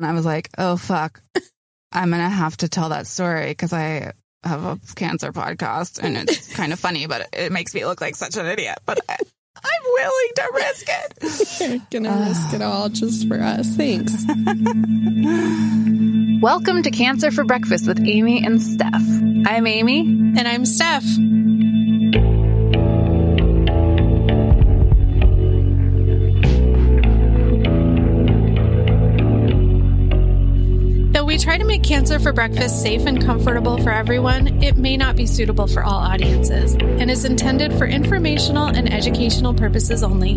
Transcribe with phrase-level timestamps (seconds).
[0.00, 1.20] And I was like, oh, fuck.
[1.92, 6.16] I'm going to have to tell that story because I have a cancer podcast and
[6.16, 8.78] it's kind of funny, but it makes me look like such an idiot.
[8.86, 9.16] But I,
[9.62, 11.82] I'm willing to risk it.
[11.92, 13.68] You're gonna risk it all just for us.
[13.76, 14.24] Thanks.
[16.40, 19.46] Welcome to Cancer for Breakfast with Amy and Stef.
[19.46, 20.00] I'm Amy.
[20.00, 21.04] And I'm Stef.
[31.50, 35.26] Try to make Cancer for Breakfast safe and comfortable for everyone, it may not be
[35.26, 40.34] suitable for all audiences and is intended for informational and educational purposes only.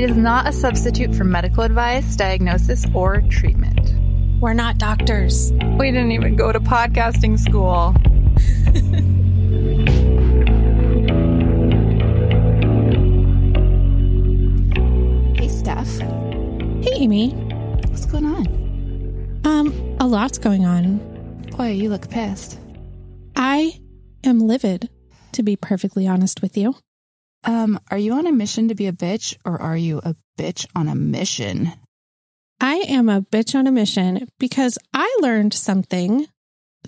[0.00, 3.92] It is not a substitute for medical advice, diagnosis, or treatment.
[4.40, 5.50] We're not doctors.
[5.50, 7.90] We didn't even go to podcasting school.
[15.34, 16.84] hey, Stef.
[16.84, 17.30] Hey, Amy.
[17.30, 18.46] What's going on?
[19.44, 20.98] Um, a lot's going on.
[21.56, 22.58] Boy, you look pissed.
[23.34, 23.78] I
[24.24, 24.88] am livid,
[25.32, 26.74] to be perfectly honest with you.
[27.44, 30.66] Um, are you on a mission to be a bitch or are you a bitch
[30.74, 31.72] on a mission?
[32.60, 36.26] I am a bitch on a mission because I learned something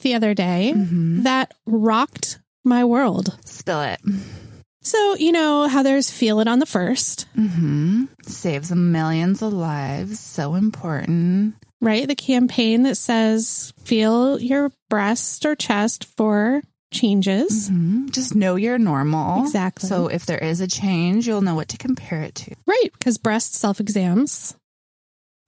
[0.01, 1.23] the other day Mhm.
[1.25, 3.37] that rocked my world.
[3.45, 4.01] Spill it.
[4.83, 8.05] So, you know how there's Feel It on the First, Mm-hmm.
[8.23, 10.19] Saves millions of lives.
[10.19, 11.55] So important.
[11.81, 12.07] Right?
[12.09, 16.63] The campaign that says feel your breast or chest for
[16.93, 17.69] changes.
[17.71, 18.11] Mhm.
[18.11, 19.43] Just know you're normal.
[19.45, 19.89] Exactly.
[19.89, 22.55] So if there is a change, you'll know what to compare it to.
[22.67, 24.55] Right, because breast self exams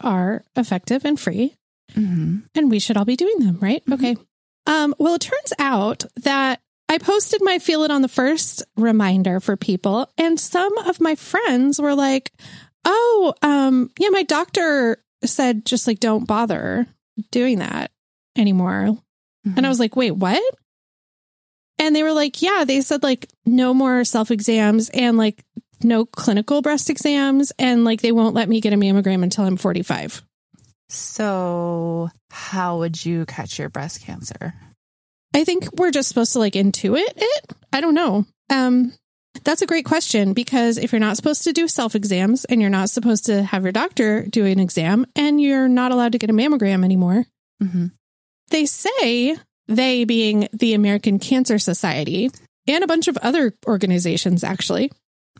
[0.01, 1.55] are effective and free.
[1.97, 2.37] Mm-hmm.
[2.55, 3.83] and we should all be doing them, right?
[3.91, 4.17] Okay.
[4.65, 9.41] Um, well, it turns out that I posted my Feel It on the First reminder
[9.41, 12.33] for people, and some of my friends were like,
[12.85, 16.87] Oh, um, yeah, my doctor said just like don't bother
[17.31, 17.91] doing that
[18.37, 18.99] anymore.
[19.57, 20.43] And I was like, Wait, what?
[21.79, 25.45] And they were like, Yeah, they said like no more self exams and like
[25.83, 29.57] no clinical breast exams, and like they won't let me get a mammogram until I'm
[29.57, 30.23] 45.
[30.89, 34.55] So, how would you catch your breast cancer?
[35.35, 37.53] I think we're just supposed to like intuit it.
[37.73, 38.27] I don't know.
[38.51, 38.93] Um,
[39.45, 42.71] that's a great question because if you're not supposed to do self exams and you're
[42.71, 46.31] not supposed to have your doctor do an exam and you're not allowed to get
[46.31, 47.25] a mammogram anymore,
[47.63, 47.87] Mm-hmm.
[48.51, 49.37] they say,
[49.69, 52.31] they being the American Cancer Society
[52.67, 54.91] and a bunch of other organizations, actually,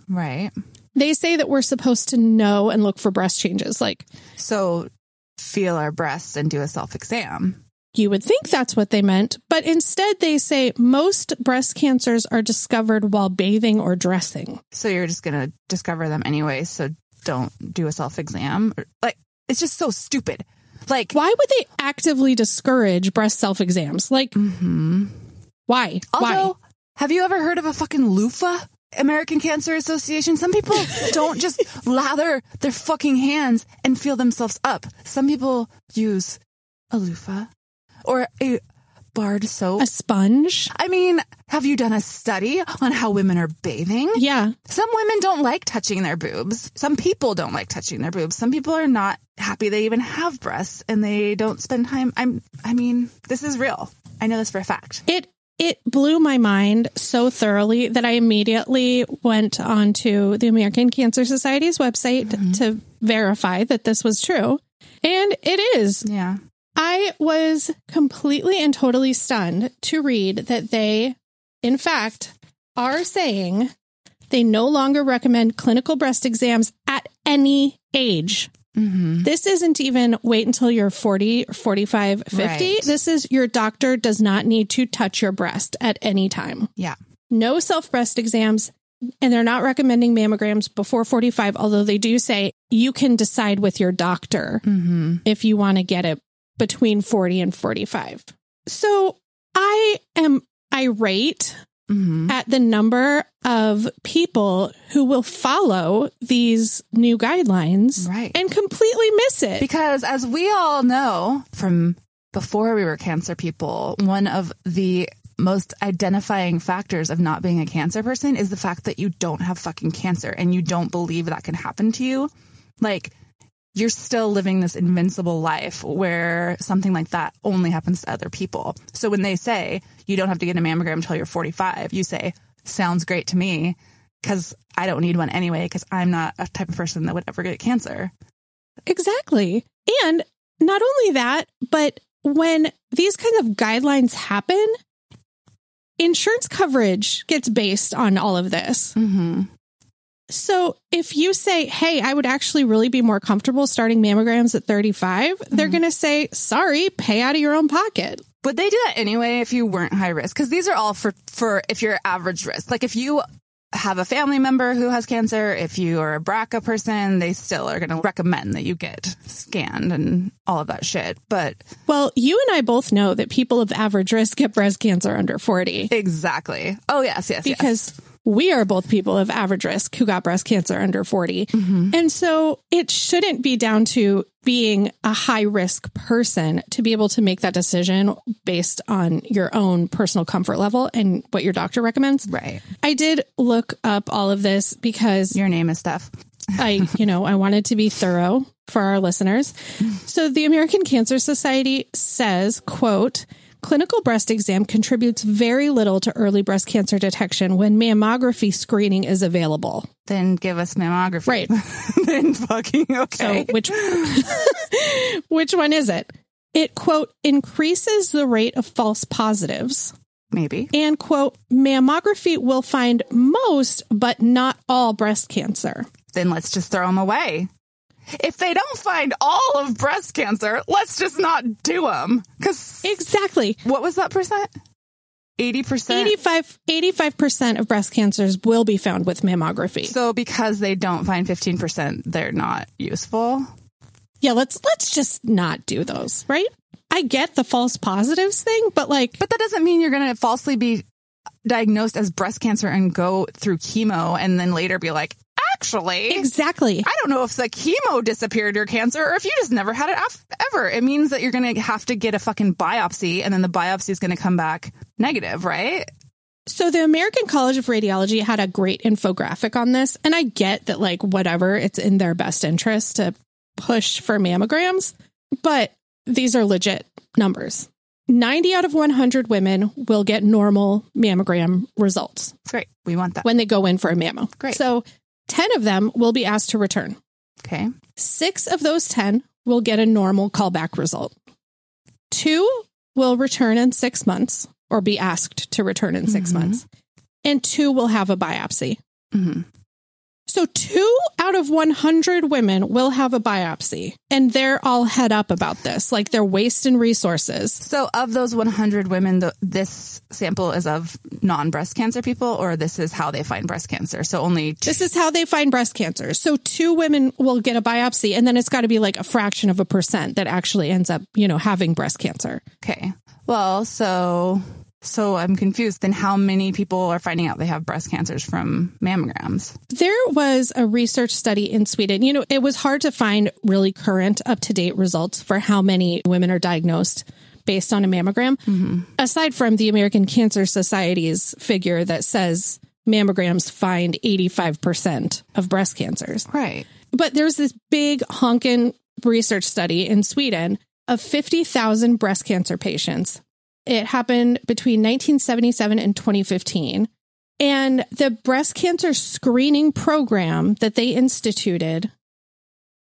[0.09, 0.51] Right.
[0.95, 3.81] they say that we're supposed to know and look for breast changes.
[3.81, 4.05] Like
[4.37, 4.89] So,
[5.39, 7.65] feel our breasts and do a self exam.
[7.95, 12.43] You would think that's what they meant, but instead they say most breast cancers are
[12.43, 14.61] discovered while bathing or dressing.
[14.71, 16.65] So, you're just going to discover them anyway.
[16.65, 16.91] So,
[17.25, 18.75] don't do a self exam.
[19.03, 19.17] Like,
[19.49, 20.45] it's just so stupid.
[20.89, 24.11] Like, Why would they actively discourage breast self exams?
[24.11, 25.07] Like, hmm
[25.67, 26.01] why?
[26.13, 26.53] Also, why?
[26.97, 28.59] have you ever heard of a fucking loofah?
[28.99, 30.37] American Cancer Association.
[30.37, 30.75] Some people
[31.13, 34.85] don't just lather their fucking hands and feel themselves up.
[35.05, 36.41] Some people use
[36.91, 37.45] a loofah
[38.05, 38.61] or a
[39.15, 39.83] barred soap.
[39.83, 40.71] A sponge?
[40.77, 44.11] I mean, have you done a study on how women are bathing?
[44.17, 44.53] Yeah.
[44.67, 46.71] Some women don't like touching their boobs.
[46.75, 48.37] Some people don't like touching their boobs.
[48.37, 52.13] Some people are not happy they even have breasts and they don't spend time.
[52.17, 53.91] I'm I mean, this is real.
[54.21, 55.03] I know this for a fact.
[55.07, 55.27] It
[55.59, 61.77] it blew my mind so thoroughly that I immediately went onto the American Cancer Society's
[61.77, 62.53] website mm-hmm.
[62.53, 64.59] to verify that this was true.
[65.03, 66.05] And it is.
[66.07, 66.39] Yeah.
[66.83, 71.15] I was completely and totally stunned to read that they,
[71.63, 72.33] in fact,
[72.75, 73.69] are saying
[74.31, 78.49] they no longer recommend clinical breast exams at any age.
[78.75, 79.25] Mhm.
[79.25, 82.37] This isn't even wait until you're 40, 45, 50.
[82.45, 82.81] Right.
[82.83, 86.71] This is your doctor does not need to touch your breast at any time.
[86.77, 86.95] Yeah.
[87.31, 88.73] No self breast exams.
[89.21, 93.81] And they're not recommending mammograms before 45, although they do say you can decide with
[93.81, 95.21] your doctor Mhm.
[95.27, 96.21] if you want to get it
[96.61, 98.25] between 40 and 45.
[98.69, 99.17] So
[99.57, 100.43] I am
[100.73, 101.57] irate
[101.91, 102.31] Mhm.
[102.31, 108.31] at the number of people who will follow these new guidelines Right.
[108.37, 109.59] and completely miss it.
[109.61, 111.97] Because as we all know from
[112.33, 117.67] before we were cancer people, one of the most identifying factors of not being a
[117.67, 121.27] cancer person is the fact that you don't have fucking cancer and you don't believe
[121.27, 122.31] that can happen to you.
[122.81, 123.11] Like,
[123.75, 128.75] you're still living this invincible life where something like that only happens to other people.
[128.93, 132.03] So when they say you don't have to get a mammogram until you're 45, you
[132.03, 132.35] say,
[132.65, 133.77] sounds great to me
[134.23, 137.25] because I don't need one anyway because I'm not a type of person that would
[137.29, 138.13] ever get cancer.
[138.87, 139.65] Exactly.
[140.05, 140.23] And
[140.61, 144.67] not only that, but when these kind of guidelines happen,
[145.99, 148.95] insurance coverage gets based on all of this.
[148.95, 149.43] Mm-hmm.
[150.31, 154.65] So if you say, Hey, I would actually really be more comfortable starting mammograms at
[154.65, 155.73] 35, they're mm-hmm.
[155.73, 158.21] going to say, sorry, pay out of your own pocket.
[158.45, 160.35] Would they do that anyway if you weren't high risk?
[160.35, 162.71] Because these are all for for if you're average risk.
[162.71, 163.21] Like if you
[163.73, 167.69] have a family member who has cancer, if you are a BRCA person, they still
[167.69, 171.19] are going to recommend that you get scanned and all of that shit.
[171.29, 171.57] But
[171.87, 175.39] Well, you and I both know that people of average risk get breast cancer under
[175.39, 176.79] 40 exactly.
[176.89, 178.01] Oh yes, yes, yes.
[178.31, 181.47] We are both people of average risk who got breast cancer under 40.
[181.47, 181.91] Mm-hmm.
[181.95, 187.09] And so it shouldn't be down to being a high risk person to be able
[187.11, 191.83] to make that decision based on your own personal comfort level and what your doctor
[191.83, 192.29] recommends.
[192.29, 192.63] right.
[192.85, 196.09] I did look up all of this because Your name is Stef.
[196.51, 199.53] I, you know, I wanted to be thorough for our listeners.
[200.11, 203.27] So the American Cancer Society says, quote,
[203.61, 209.23] clinical breast exam contributes very little to early breast cancer detection when mammography screening is
[209.23, 209.89] available.
[210.07, 211.27] Then give us mammography.
[211.27, 211.49] Right.
[212.07, 213.47] then fucking okay.
[213.47, 213.71] So which
[215.29, 216.11] which one is it?
[216.53, 219.95] It quote increases the rate of false positives
[220.33, 220.69] Maybe.
[220.75, 225.87] and quote mammography will find most but not all breast cancer.
[226.13, 227.49] Then let's just throw them away.
[228.19, 232.23] If they don't find all of breast cancer, let's just not do them.
[232.39, 233.57] Because Exactly.
[233.65, 234.51] what was that percent?
[235.39, 236.59] 80%?
[236.69, 239.87] 85 percent of breast cancers will be found with mammography.
[239.87, 243.47] So because they don't find 15%, they're not useful.
[244.21, 246.47] yeah, let's let's just not do those, right?
[246.91, 250.15] I get the false positives thing, but like But that doesn't mean you're going to
[250.17, 250.85] falsely be
[251.47, 255.17] diagnosed as breast cancer and go through chemo and then later be like,
[255.61, 256.83] actually, exactly.
[256.87, 259.91] I don't know if the chemo disappeared your cancer or if you just never had
[259.91, 260.69] it af- ever.
[260.69, 263.49] It means that you're going to have to get a fucking biopsy and then the
[263.49, 265.89] biopsy is going to come back negative, right?
[266.47, 270.67] So the American College of Radiology had a great infographic on this, and I get
[270.67, 273.15] that like whatever, it's in their best interest to
[273.57, 274.95] push for mammograms,
[275.43, 275.73] but
[276.07, 276.87] these are legit
[277.17, 277.69] numbers.
[278.09, 282.67] 90 out of 100 women will get normal mammogram results Great.
[282.85, 283.25] We want that.
[283.25, 284.37] when they go in for a mammo.
[284.39, 284.57] Great.
[284.57, 284.83] So
[285.31, 286.97] 10 of them will be asked to return.
[287.47, 287.69] Okay.
[287.97, 291.15] Six of those 10 will get a normal callback result.
[292.11, 292.49] Two
[292.97, 296.35] will return in six months or be asked to return in 6 Mhm.
[296.35, 296.67] months.
[297.25, 298.79] And two will have a biopsy.
[299.13, 299.43] hmm
[300.31, 305.31] So two out of 100 women will have a biopsy and they're all head up
[305.31, 305.93] about this.
[305.93, 307.53] Like they're wasting resources.
[307.53, 312.57] So, of those 100 women, the, this sample is of non breast cancer people, or
[312.57, 314.05] this is how they find breast cancer.
[314.05, 314.71] So, only two.
[314.71, 316.15] This is how they find breast cancer.
[316.15, 319.05] So two women will get a biopsy and then it's got to be like a
[319.05, 322.43] fraction of a percent that actually ends up, you know, having breast cancer.
[322.65, 322.93] Okay.
[323.27, 324.43] Well, so
[324.83, 325.83] so I'm confused.
[325.83, 329.57] Then how many people are finding out they have breast cancers from mammograms?
[329.69, 332.03] There was a research study in Sweden.
[332.03, 335.63] You know, it was hard to find really current, up to date results for how
[335.63, 337.05] many women are diagnosed
[337.45, 338.81] based on a mammogram, mm-hmm.
[338.99, 346.27] aside from the American Cancer Society's figure that says mammograms find 85% of breast cancers.
[346.33, 346.67] Right.
[346.93, 348.75] But there's this big honkin'
[349.05, 353.21] research study in Sweden of 50,000 breast cancer patients.
[353.67, 356.89] It happened between 1977 and 2015.
[357.39, 361.91] And the breast cancer screening program that they instituted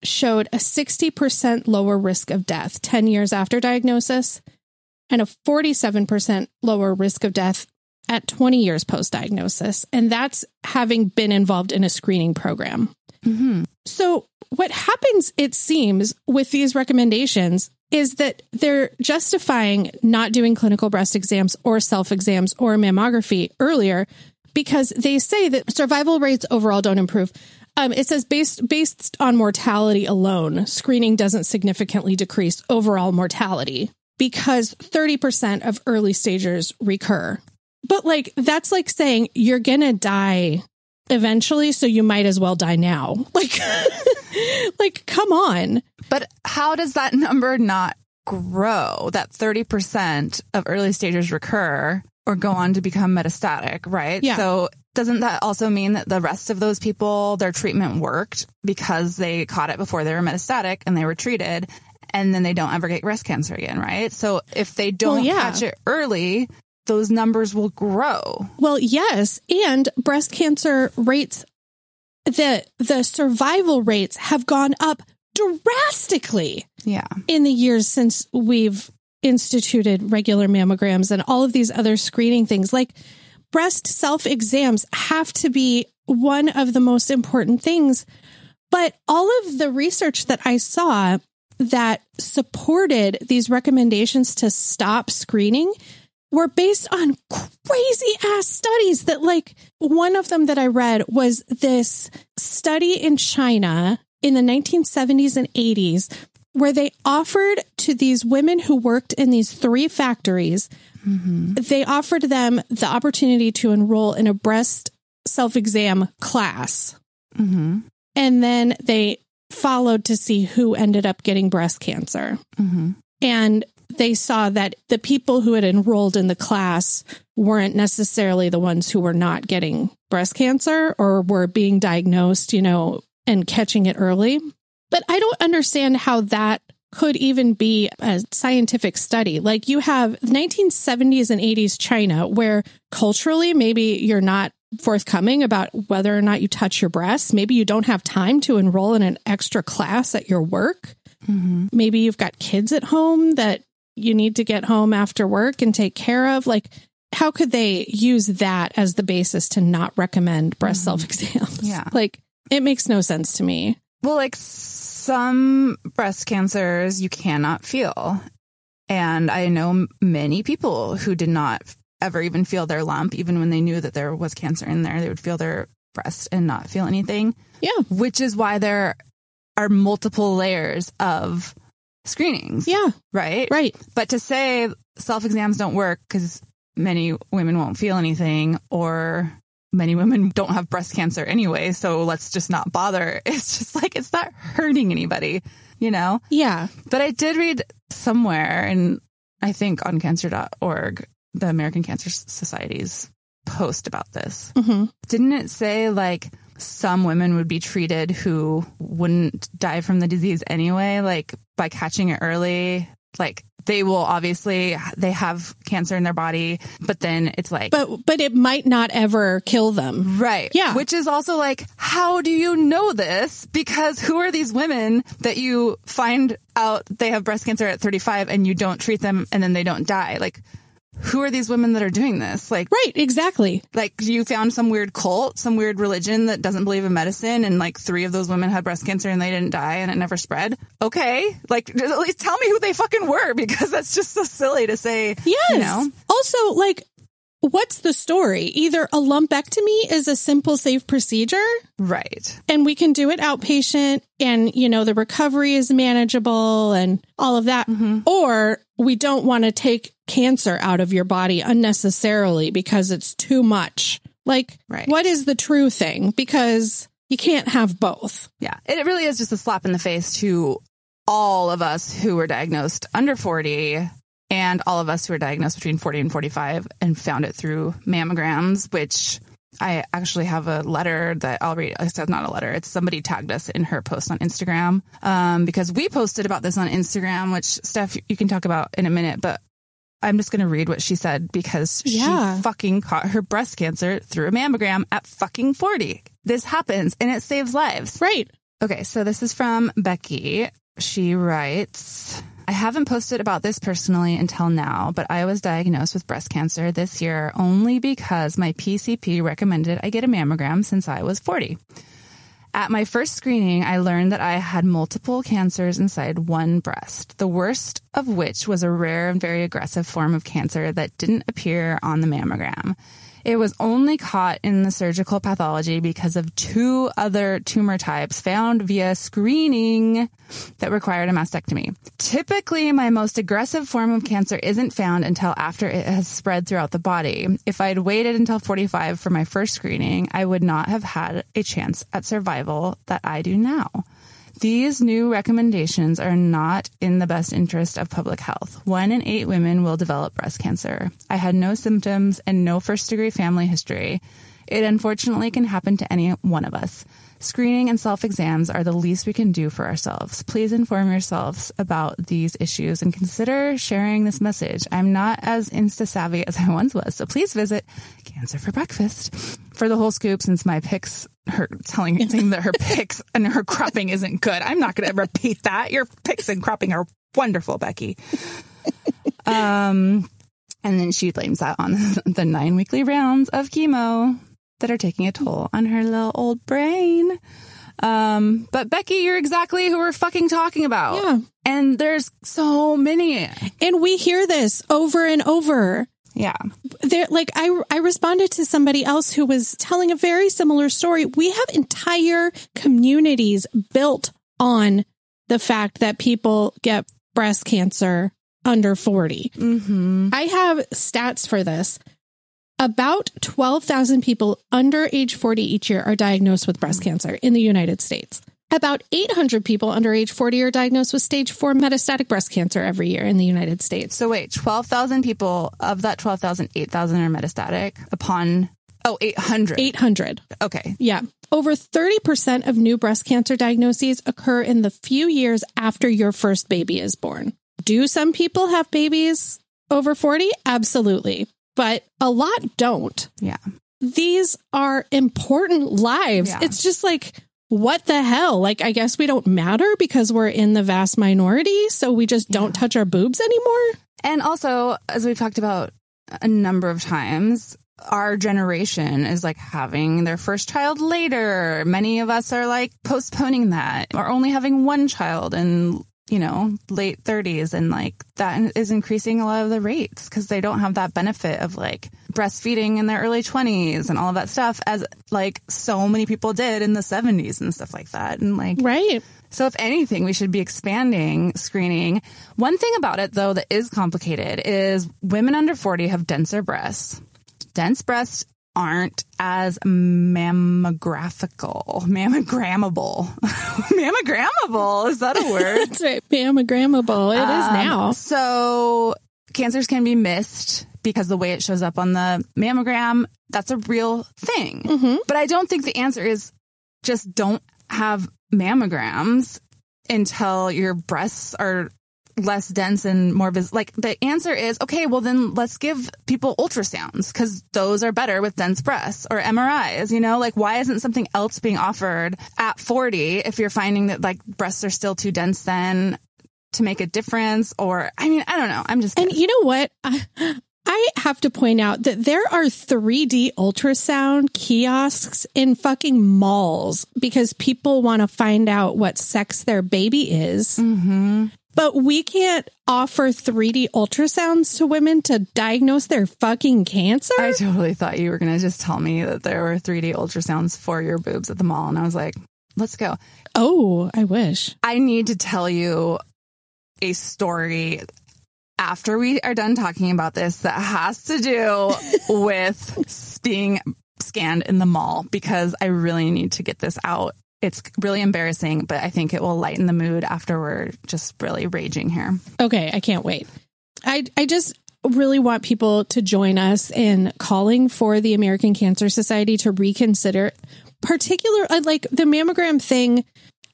[0.03, 4.41] showed a 60% lower risk of death 10 years after diagnosis
[5.09, 7.67] and a 47% lower risk of death
[8.09, 9.85] at 20 years post diagnosis.
[9.91, 12.89] And that's having been involved in a screening program.
[13.23, 20.55] hmm So, what happens, it seems, with these recommendations is that they're justifying not doing
[20.55, 24.07] clinical breast exams or self exams or mammography earlier
[24.53, 27.31] because they say that survival rates overall don't improve.
[27.77, 34.73] Um, it says based based on mortality alone, screening doesn't significantly decrease overall mortality because
[34.75, 37.39] 30% of early stagers recur.
[37.87, 40.63] But like that's like saying you're going to die
[41.09, 43.15] eventually so you might as well die now.
[43.33, 43.59] Like
[44.79, 45.83] like come on.
[46.09, 47.95] But how does that number not
[48.25, 49.09] grow?
[49.13, 54.21] That 30% of early stagers recur or go on to become metastatic, right?
[54.23, 54.35] Yeah.
[54.35, 59.15] So doesn't that also mean that the rest of those people, their treatment worked because
[59.15, 61.69] they caught it before they were metastatic and they were treated
[62.13, 64.11] and then they don't ever get breast cancer again, right?
[64.11, 65.51] So if they don't Well, yeah.
[65.51, 66.49] catch it early,
[66.85, 68.47] those numbers will grow.
[68.57, 71.45] Well, yes, and breast cancer rates
[72.25, 75.01] the the survival rates have gone up
[75.63, 77.07] drastically Yeah.
[77.27, 78.89] in the years since we've
[79.23, 82.71] instituted regular mammograms and all of these other screening things.
[82.73, 82.91] Like
[83.51, 88.05] breast self exams have to be one of the most important things.
[88.71, 91.17] But all of the research that I saw
[91.57, 95.73] that supported these recommendations to stop screening
[96.31, 101.43] were based on crazy ass studies that like one of them that I read was
[101.47, 106.13] this study in China in the 1970s and 80s
[106.53, 110.69] where they offered to these women who worked in these three factories
[111.05, 114.89] they offered them the opportunity to enroll in a breast
[115.27, 116.95] self-exam class
[117.37, 117.79] Mm-hmm.
[118.15, 119.19] and then they
[119.51, 122.91] followed to see who ended up getting breast cancer Mm-hmm.
[123.21, 123.63] and
[123.97, 127.03] they saw that the people who had enrolled in the class
[127.37, 132.61] weren't necessarily the ones who were not getting breast cancer or were being diagnosed, you
[132.61, 134.39] know, and catching it early.
[134.89, 136.61] But I don't understand how that
[136.93, 139.39] could even be a scientific study.
[139.41, 146.17] Like you have 1970s and 80s China, where culturally, maybe you're not forthcoming about whether
[146.17, 147.33] or not you touch your breasts.
[147.33, 150.95] Maybe you don't have time to enroll in an extra class at your work
[151.27, 151.67] Mm-hmm.
[151.73, 153.63] maybe you've got kids at home that
[153.95, 156.67] you need to get home after work and take care of like
[157.11, 161.85] how could they use that as the basis to not recommend breast self exams Yeah.
[161.91, 162.19] like
[162.51, 168.21] it makes no sense to me Well, like some breast cancers you cannot feel.
[168.89, 171.61] And I know many people who did not
[171.99, 175.01] ever even feel their lump, even when they knew that there was cancer in there.
[175.01, 178.95] They would feel their breast and not feel anything, yeah which is why there
[179.57, 181.55] are multiple layers of
[182.05, 183.47] screenings, yeah right?
[183.49, 186.41] right But to say self exams don't work because
[186.75, 189.31] many women won't feel anything or
[189.77, 193.21] many women don't have breast cancer anyway, so let's just not bother.
[193.25, 195.41] It's just like it's not hurting anybody,
[195.79, 196.19] you know?
[196.29, 198.99] yeah But I did read somewhere, and
[199.41, 203.11] I think on cancer.org, the American Cancer Society's
[203.45, 204.51] post about this.
[204.57, 210.07] hmm Didn't it say like some women would be treated who wouldn't die from the
[210.07, 212.89] disease anyway, like by catching it early?
[213.19, 218.05] Like they will obviously they have cancer in their body, but then it's like but
[218.05, 220.49] but it might not ever kill them Right.
[220.53, 220.73] Yeah.
[220.73, 223.45] Which is also like, how do you know this?
[223.45, 228.29] Because who are these women that you find out they have breast cancer at 35
[228.29, 230.17] and you don't treat them and then they don't die?
[230.19, 230.41] Like,
[230.99, 232.51] who are these women that are doing this?
[232.51, 236.85] Like, right exactly like you found some weird cult, some weird religion that doesn't believe
[236.85, 239.77] in medicine, and like three of those women had breast cancer and they didn't die
[239.77, 240.57] and it never spread.
[240.81, 244.67] Okay, like at least tell me who they fucking were because that's just so silly
[244.67, 245.15] to say.
[245.25, 246.83] yes you know, also like
[247.51, 248.43] what's the story?
[248.43, 251.37] Either a lumpectomy is a simple safe procedure
[251.79, 252.39] right?
[252.47, 257.37] and we can do it outpatient and you know the recovery is manageable and all
[257.37, 257.99] of that mm-hmm.
[258.05, 263.43] or we don't want to take cancer out of your body unnecessarily because it's too
[263.43, 263.99] much.
[264.25, 264.87] Like Right.
[264.87, 266.11] what is the true thing?
[266.11, 268.29] Because you can't have both.
[268.39, 270.59] Yeah, it really is just a slap in the face to
[271.07, 273.89] all of us who were diagnosed under 40
[274.29, 277.73] and all of us who were diagnosed between 40 and 45 and found it through
[277.85, 279.19] mammograms, which
[279.61, 281.75] I actually have a letter that I'll read.
[281.79, 282.51] It's not a letter.
[282.51, 286.57] It's somebody tagged us in her post on Instagram um, because we posted about this
[286.57, 289.41] on Instagram, which Stef, you can talk about in a minute, but
[290.03, 292.35] I'm just going to read what she said because Yeah.
[292.35, 296.03] she fucking caught her breast cancer through a mammogram at fucking 40.
[296.23, 297.99] This happens and it saves lives.
[298.01, 298.29] right
[298.61, 300.49] Okay, so this is from Becky.
[300.79, 306.07] She writes, I haven't posted about this personally until now, but I was diagnosed with
[306.07, 311.03] breast cancer this year only because my PCP recommended I get a mammogram since I
[311.03, 311.57] was 40.
[312.53, 317.27] At my first screening, I learned that I had multiple cancers inside one breast, the
[317.27, 321.77] worst of which was a rare and very aggressive form of cancer that didn't appear
[321.83, 322.75] on the mammogram.
[323.27, 328.61] It was only caught in the surgical pathology because of two other tumor types found
[328.61, 330.09] via screening
[330.59, 331.75] that required a mastectomy.
[331.97, 336.71] Typically, my most aggressive form of cancer isn't found until after it has spread throughout
[336.71, 337.27] the body.
[337.45, 341.25] If I had waited until 45 for my first screening, I would not have had
[341.35, 343.69] a chance at survival that I do now.
[344.39, 348.61] These new recommendations are not in the best interest of public health.
[348.65, 350.91] One in eight women will develop breast cancer.
[351.09, 353.99] I had no symptoms and no first degree family history.
[354.45, 356.85] It unfortunately can happen to any one of us.
[357.19, 360.21] Screening and self exams are the least we can do for ourselves.
[360.23, 364.67] Please inform yourselves about these issues and consider sharing this message.
[364.71, 367.65] I'm not as insta savvy as I once was, so please visit
[368.05, 372.51] Cancer for Breakfast for the whole scoop, since my pics, her telling saying that her
[372.53, 375.71] pics and her cropping isn't good, I'm not going to repeat that.
[375.71, 377.97] Your pics and cropping are wonderful, Becky.
[379.25, 380.07] um,
[380.63, 381.71] and then she blames that on
[382.05, 384.19] the nine weekly rounds of chemo
[384.59, 387.19] that are taking a toll on her little old brain.
[387.79, 391.03] Um, but Becky, you're exactly who we're fucking talking about.
[391.03, 391.19] Yeah.
[391.45, 393.29] And there's so many.
[393.61, 395.87] And we hear this over and over.
[396.15, 396.35] Yeah.
[396.81, 401.05] There, like I, I responded to somebody else who was telling a very similar story.
[401.05, 404.83] We have entire communities built on
[405.27, 408.11] the fact that people get breast cancer
[408.43, 409.31] under 40.
[409.35, 410.09] Mm-hmm.
[410.13, 411.79] I have stats for this.
[412.59, 417.41] About 12,000 people under age 40 each year are diagnosed with breast cancer in the
[417.41, 418.19] United States.
[418.51, 422.89] About 800 people under age 40 are diagnosed with stage 4 metastatic breast cancer every
[422.89, 423.95] year in the United States.
[423.95, 428.49] So wait, 12,000 people, of that 12,000, 8,000 are metastatic upon,
[428.85, 429.59] oh, 800.
[429.59, 430.21] 800.
[430.41, 430.75] Okay.
[430.79, 431.01] Yeah.
[431.31, 436.49] Over 30% of new breast cancer diagnoses occur in the few years after your first
[436.49, 437.33] baby is born.
[437.65, 440.31] Do some people have babies over 40?
[440.43, 441.27] Absolutely.
[441.57, 443.09] But a lot don't.
[443.19, 443.37] Yeah.
[443.81, 446.29] These are important lives.
[446.29, 446.39] Yeah.
[446.43, 447.13] It's just like,
[447.49, 448.39] what the hell?
[448.39, 451.69] Like, I guess we don't matter because we're in the vast minority.
[451.69, 453.81] So we just don't touch our boobs anymore.
[454.03, 455.71] And also, as we've talked about
[456.21, 457.57] a number of times,
[457.89, 461.63] our generation is like having their first child later.
[461.65, 466.55] Many of us are like postponing that or only having one child in, you know,
[466.69, 467.53] late 30s.
[467.53, 470.93] And like that is increasing a lot of the rates because they don't have that
[470.93, 475.41] benefit of like breastfeeding in their early 20s and all of that stuff as like
[475.49, 478.19] so many people did in the 70s and stuff like that.
[478.19, 479.03] And like, Right.
[479.29, 482.01] so, if anything, we should be expanding screening.
[482.37, 487.01] One thing about it, though, that is complicated is women under 40 have denser breasts.
[487.53, 488.25] Dense breasts
[488.57, 493.07] aren't as mammographical, mammogrammable.
[493.21, 495.69] mammogrammable, is that a word?
[495.69, 496.03] That's right.
[496.09, 497.13] Mammogrammable.
[497.15, 497.91] It is Um, now.
[497.91, 498.95] So
[499.33, 503.57] cancers can be missed because the way it shows up on the mammogram, that's a
[503.57, 504.63] real thing.
[504.63, 504.97] Mhm.
[505.07, 506.31] But I don't think the answer is
[506.83, 509.39] just don't have mammograms
[509.89, 511.69] until your breasts are
[512.17, 516.35] less dense and more vis- like the answer is okay well then let's give people
[516.37, 520.19] ultrasounds because those are better with dense breasts or mris you know?
[520.19, 524.63] Like why isn't something else being offered at 40 if you're finding that like breasts
[524.63, 525.97] are still too dense then
[526.53, 527.53] to make a difference?
[527.59, 528.63] Or i mean i don't know.
[528.65, 529.71] I'm just And you know what?
[529.83, 530.05] I,
[530.65, 537.31] I have to point out that there are 3D ultrasound kiosks in fucking malls because
[537.33, 540.57] people want to find out what sex their baby is.
[540.57, 547.13] hmm But we can't offer 3D ultrasounds to women to diagnose their fucking cancer.
[547.19, 550.57] i totally thought you were going to just tell me that there were 3d ultrasounds
[550.57, 552.15] for your boobs at the mall and i was like
[552.55, 552.95] let's go
[553.37, 554.55] oh, I wish.
[554.63, 555.99] I need to tell you
[556.81, 557.81] a story
[558.57, 561.73] after we are done talking about this that has to do
[562.09, 563.61] with being
[563.99, 567.15] scanned in the mall because I really need to get this out.
[567.41, 571.47] It's really embarrassing, but I think it will lighten the mood after we're just really
[571.47, 572.17] raging here.
[572.39, 573.27] Okay, I can't wait.
[573.85, 578.89] I I just really want people to join us in calling for the American Cancer
[578.89, 580.31] Society to reconsider
[580.81, 583.03] particular uh, like the mammogram thing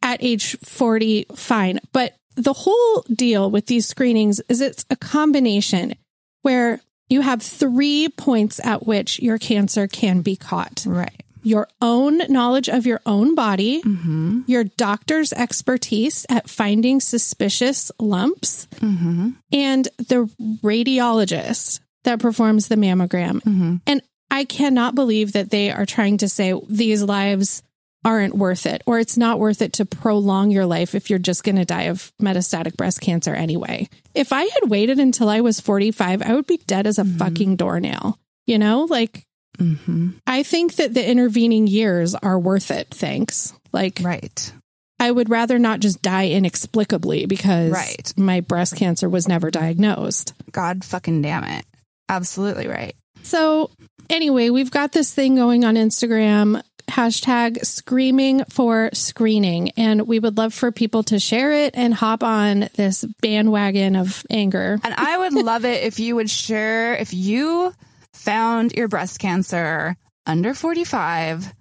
[0.01, 5.93] at age 40 fine, but the whole deal with these screenings is it's a combination
[6.41, 10.83] where you have 3 points at which your cancer can be caught.
[10.85, 11.22] Right.
[11.43, 14.41] Your own knowledge of your own body, Mm-hmm.
[14.47, 19.29] your doctor's expertise at finding suspicious lumps, Mm-hmm.
[19.51, 20.29] and the
[20.63, 23.41] radiologist that performs the mammogram.
[23.43, 23.75] Mm-hmm.
[23.87, 27.63] And I cannot believe that they are trying to say these lives
[28.05, 31.43] aren't worth it or it's not worth it to prolong your life if you're just
[31.45, 33.87] going to die of metastatic breast cancer anyway.
[34.13, 37.55] If I had waited until I was 45, I would be dead as a fucking
[37.55, 38.17] doornail.
[38.45, 39.25] You know, like
[39.57, 40.11] Mm-hmm.
[40.27, 42.87] I think that the intervening years are worth it.
[42.91, 43.53] Thanks.
[43.71, 44.53] Like Right.
[44.99, 48.13] I would rather not just die inexplicably because Right.
[48.17, 50.33] my breast cancer was never diagnosed.
[50.51, 51.65] God fucking damn it.
[52.09, 52.95] Absolutely right.
[53.23, 53.69] So,
[54.09, 59.71] anyway, we've got this thing going on Instagram hashtag screaming for screening.
[59.77, 64.25] And we would love for people to share it and hop on this bandwagon of
[64.29, 64.79] anger.
[64.83, 67.73] And I would love it if you would share if you
[68.13, 69.95] found your breast cancer
[70.25, 71.53] under 45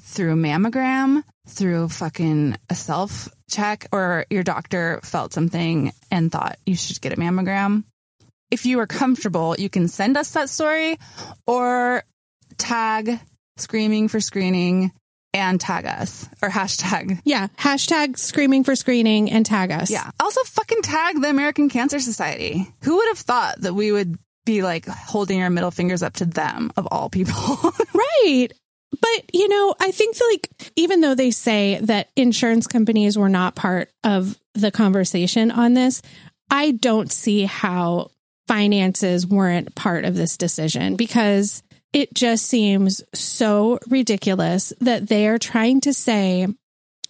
[0.00, 6.76] through mammogram, through fucking a self check, or your doctor felt something and thought you
[6.76, 7.84] should get a mammogram.
[8.50, 10.98] If you are comfortable, you can send us that story
[11.46, 12.04] or
[12.56, 13.18] tag
[13.56, 14.92] screaming for screening
[15.32, 17.20] and tag us or hashtag.
[17.24, 17.48] Yeah.
[17.58, 19.90] Hashtag screaming for screening and tag us.
[19.90, 20.08] Yeah.
[20.20, 22.72] Also fucking tag the American Cancer Society.
[22.82, 26.26] Who would have thought that we would be like holding our middle fingers up to
[26.26, 27.34] them of all people?
[27.94, 28.48] right.
[29.00, 33.54] But, you know, I think like even though they say that insurance companies were not
[33.54, 36.00] part of the conversation on this,
[36.50, 38.10] I don't see how
[38.46, 45.38] finances weren't part of this decision because it just seems so ridiculous that they are
[45.38, 46.46] trying to say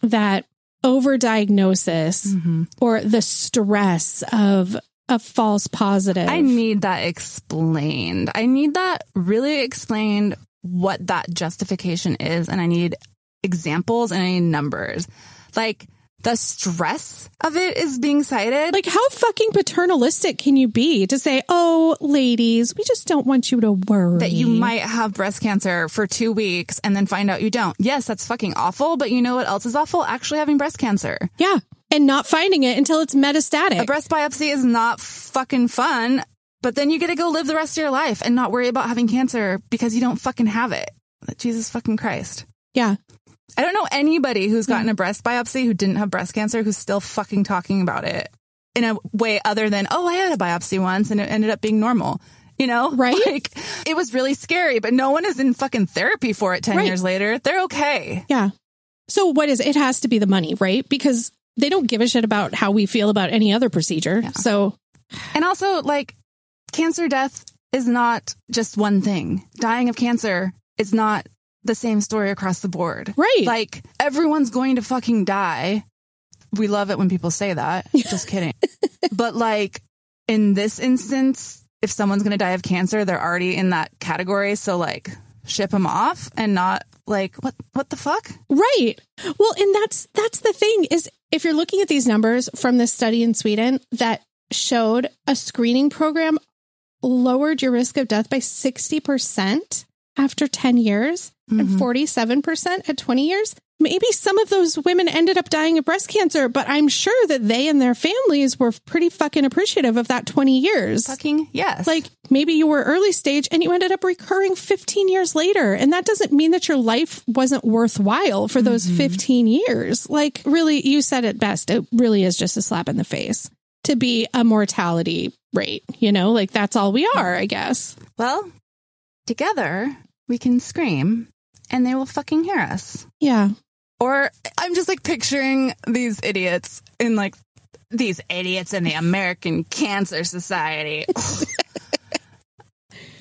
[0.03, 0.47] that
[0.85, 2.65] overdiagnosis mm-hmm.
[2.81, 4.77] or the stress of
[5.09, 6.29] a false positive.
[6.29, 8.31] I need that explained.
[8.35, 12.49] I need that really explained what that justification is.
[12.49, 12.97] And I need
[13.43, 15.07] examples and I need numbers.
[15.55, 15.87] Like,
[16.23, 18.73] the stress of it is being cited.
[18.73, 23.53] Like, how fucking paternalistic can you be to say, oh, ladies, we just don't want
[23.53, 27.31] you to worry that you might have breast cancer for two weeks and then find
[27.31, 27.77] out you don't?
[27.79, 28.97] Yes, that's fucking awful.
[28.97, 30.03] But you know what else is awful?
[30.03, 31.19] Actually having breast cancer.
[31.37, 31.59] Yeah.
[31.95, 33.81] And not finding it until it's metastatic.
[33.81, 36.25] A breast biopsy is not fucking fun,
[36.61, 38.67] but then you get to go live the rest of your life and not worry
[38.67, 40.91] about having cancer because you don't fucking have it.
[41.39, 42.47] Jesus fucking Christ.
[42.75, 42.97] Yeah.
[43.57, 46.77] I don't know anybody who's gotten a breast biopsy who didn't have breast cancer who's
[46.77, 48.29] still fucking talking about it
[48.75, 51.61] in a way other than, oh, I had a biopsy once and it ended up
[51.61, 52.21] being normal.
[52.59, 53.25] You know, right?
[53.25, 53.53] Like
[53.87, 56.87] it was really scary, but no one is in fucking therapy for it 10 right.
[56.87, 57.39] years later.
[57.39, 58.25] They're okay.
[58.29, 58.51] Yeah.
[59.09, 60.89] So what is it has to be the money, right?
[60.89, 64.21] Because they don't give a shit about how we feel about any other procedure.
[64.23, 64.31] Yeah.
[64.33, 64.77] So
[65.35, 66.15] And also like
[66.73, 69.47] cancer death is not just one thing.
[69.57, 71.27] Dying of cancer is not
[71.65, 73.15] the same story across the board.
[73.17, 73.43] Right.
[73.45, 75.85] Like everyone's going to fucking die.
[76.53, 77.89] We love it when people say that.
[77.97, 78.53] Just kidding.
[79.13, 79.81] but like
[80.29, 84.55] in this instance, if someone's going to die of cancer, they're already in that category.
[84.55, 85.11] So like
[85.47, 88.31] ship them off and not like what what the fuck?
[88.49, 88.95] Right.
[89.39, 92.93] Well, and that's that's the thing is if you're looking at these numbers from this
[92.93, 96.39] study in Sweden that showed a screening program
[97.03, 99.85] lowered your risk of death by 60%
[100.17, 101.61] after 10 years mm-hmm.
[101.61, 103.55] and 47% at 20 years.
[103.81, 107.47] Maybe some of those women ended up dying of breast cancer, but I'm sure that
[107.47, 111.07] they and their families were pretty fucking appreciative of that 20 years.
[111.07, 111.87] Fucking yes.
[111.87, 115.75] Like maybe you were early stage and you ended up recurring 15 years later.
[115.75, 118.97] And that doesn't mean that your life wasn't worthwhile for those mm-hmm.
[118.97, 120.09] 15 years.
[120.09, 121.69] Like really, you said it best.
[121.69, 123.51] It really is just a slap in the face
[123.85, 127.97] to be a mortality rate, you know, like that's all we are, I guess.
[128.19, 128.51] Well,
[129.27, 129.97] together
[130.29, 131.29] we can scream
[131.71, 133.07] and they will fucking hear us.
[133.21, 133.51] Yeah.
[134.01, 137.35] Or I'm just like picturing these idiots in like
[137.91, 141.05] these idiots in the American Cancer Society.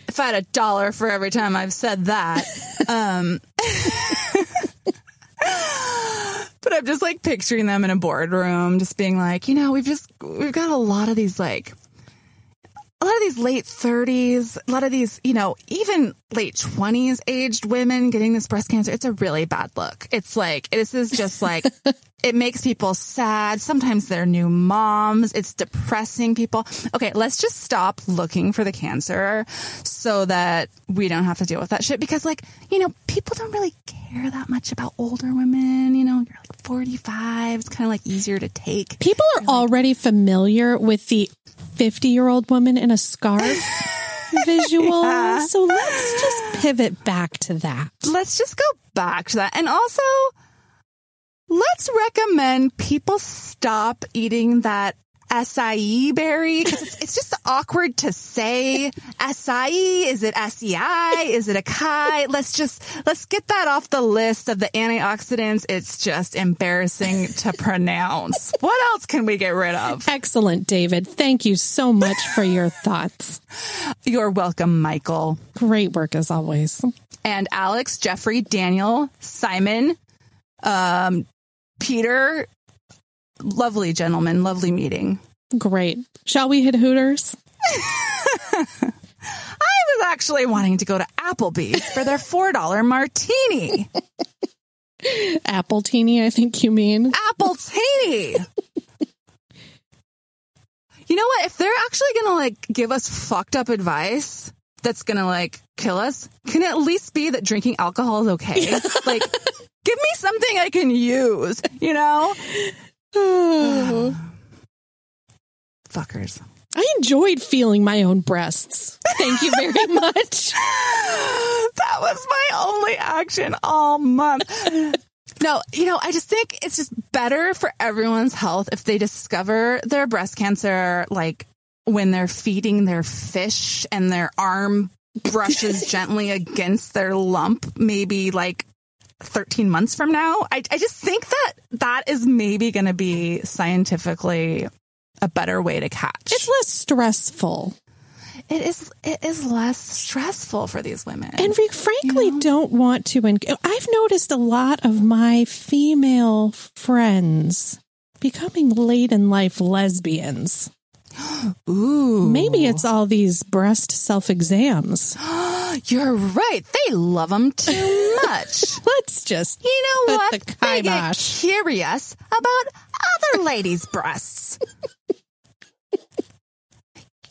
[0.08, 2.46] if I had a dollar for every time I've said that.
[2.88, 3.39] Um,
[6.62, 9.86] but I'm just like picturing them in a boardroom, just being like, you know, we've
[9.86, 11.74] just, we've got a lot of these like
[13.04, 17.20] a lot of these late 30s, a lot of these, you know, even late 20s
[17.28, 20.08] aged women getting this breast cancer, it's a really bad look.
[20.10, 21.66] It's like, this is just like,
[22.24, 23.60] it makes people sad.
[23.60, 25.34] Sometimes they're new moms.
[25.34, 26.66] It's depressing people.
[26.96, 29.46] Okay, let's just stop looking for the cancer
[29.84, 33.36] so that we don't have to deal with that shit because, like, you know, people
[33.38, 35.94] don't really care that much about older women.
[35.94, 38.98] You know, you're like 45, it's kind of like easier to take.
[39.00, 41.30] People are already familiar with the
[41.76, 43.42] 50 year old woman in a scarf
[44.46, 45.04] visual.
[45.04, 45.46] Yeah.
[45.46, 47.92] So let's just pivot back to that.
[48.06, 49.56] Let's just go back to that.
[49.56, 50.02] And also,
[51.50, 54.96] let's recommend people stop eating that
[55.34, 59.72] acai berry because it's, it's, just awkward to say acai.
[60.06, 61.26] Is it acai?
[61.26, 62.28] Is it a acai?
[62.30, 65.65] Let's just let's get that off the list of the antioxidants.
[65.67, 68.54] It's just embarrassing to pronounce.
[68.60, 70.08] What else can we get rid of?
[70.08, 71.08] Excellent, David.
[71.08, 73.41] Thank you so much for your thoughts.
[74.04, 75.39] You're welcome, Michael.
[75.58, 76.84] Great work as always.
[77.26, 79.96] And Alex, Jeffrey, Daniel, Simon,
[80.62, 81.26] um,
[81.80, 82.48] Peter,
[83.43, 85.19] lovely gentleman, lovely meeting.
[85.58, 85.99] Great.
[86.25, 87.36] Shall we hit Hooters?
[88.53, 88.65] I
[89.97, 93.89] was actually wanting to go to Applebee's for their $4 martini.
[95.45, 97.12] Apple teeny, I think you mean.
[97.29, 98.38] Apple teeny.
[101.08, 101.45] you know what?
[101.45, 104.51] If they're actually going to like give us fucked up advice
[104.82, 108.27] that's going to like kill us, can it at least be that drinking alcohol is
[108.29, 108.71] okay?
[109.06, 109.21] like,
[109.86, 112.34] give me something I can use, you know?
[115.89, 116.41] Fuckers.
[116.76, 118.97] I enjoyed feeling my own breasts.
[119.17, 120.52] Thank you very much.
[120.52, 124.49] that was my only action all month.
[125.41, 129.80] No, you know, I just think it's just better for everyone's health if they discover
[129.84, 131.45] their breast cancer, like
[131.86, 134.89] when they're feeding their fish and their arm
[135.32, 138.65] brushes gently against their lump, maybe like
[139.19, 140.47] 13 months from now.
[140.52, 144.67] I, I just think that that is maybe going to be scientifically
[145.21, 146.32] a better way to catch.
[146.32, 147.73] It's less stressful.
[148.49, 151.32] It is it is less stressful for these women.
[151.36, 152.39] And we frankly you know?
[152.39, 153.26] don't want to.
[153.26, 157.80] En- I've noticed a lot of my female friends
[158.19, 160.71] becoming late in life lesbians.
[161.69, 162.30] Ooh.
[162.30, 165.15] Maybe it's all these breast self exams.
[165.86, 166.62] You're right.
[166.88, 167.71] They love them too
[168.34, 168.80] much.
[168.86, 170.32] Let's just you know what?
[170.32, 172.74] The they get curious about
[173.34, 174.60] other ladies' breasts.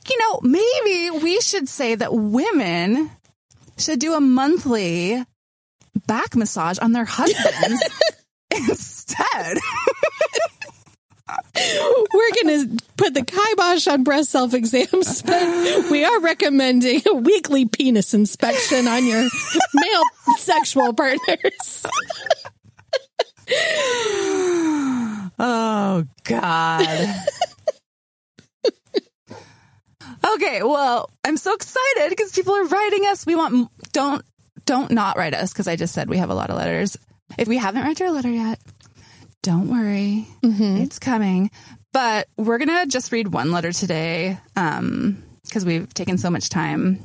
[0.09, 3.11] you know, maybe we should say that women
[3.79, 5.25] should do a monthly
[6.07, 7.83] back massage on their husbands
[8.55, 9.59] instead.
[12.13, 17.15] We're going to put the kibosh on breast self exams, but we are recommending a
[17.15, 19.29] weekly penis inspection on your
[19.75, 20.03] male
[20.39, 21.87] sexual partners.
[25.39, 27.15] oh, God.
[30.35, 33.27] Okay, well, I'm so excited because people are writing us.
[33.27, 34.25] We want don't
[34.65, 36.97] don't not write us because I just said we have a lot of letters.
[37.39, 38.61] If we haven't read your letter yet,
[39.43, 40.77] don't worry, mm-hmm.
[40.79, 41.51] it's coming.
[41.93, 45.23] But we're gonna just read one letter today because um,
[45.65, 47.05] we've taken so much time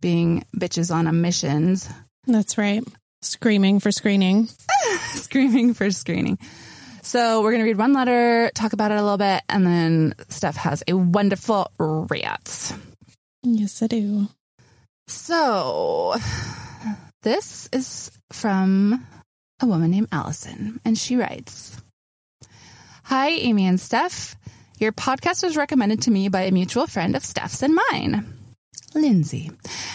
[0.00, 1.88] being bitches on a missions.
[2.26, 2.82] That's right.
[3.22, 4.48] Screaming for screening.
[5.08, 6.38] Screaming for screening.
[7.02, 10.14] So we're going to read one letter, talk about it a little bit, and then
[10.28, 12.74] Stef has a wonderful rant.
[13.42, 14.28] Yes, I do.
[15.06, 16.16] So
[17.22, 19.06] this is from
[19.60, 21.80] a woman named Allison, and she writes
[23.04, 24.36] Hi, Amy and Stef.
[24.78, 28.34] Your podcast was recommended to me by a mutual friend of Stef's and mine.
[28.94, 29.50] Lindsay.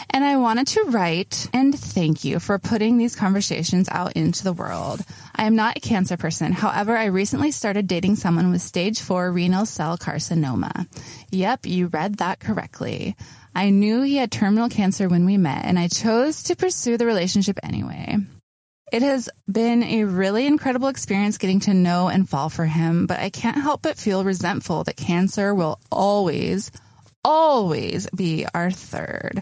[0.10, 4.54] And I wanted to write and thank you for putting these conversations out into the
[4.54, 5.02] world.
[5.36, 6.52] I am not a cancer person.
[6.52, 10.88] However, I recently started dating someone with stage four renal cell carcinoma.
[11.32, 13.16] Yep, you read that correctly.
[13.56, 17.06] I knew he had terminal cancer when we met, and I chose to pursue the
[17.06, 18.18] relationship anyway.
[18.94, 23.20] It has been a really incredible experience getting to know and fall for him, but
[23.20, 26.72] I can't help but feel resentful that cancer will always,
[27.26, 29.42] always be our third.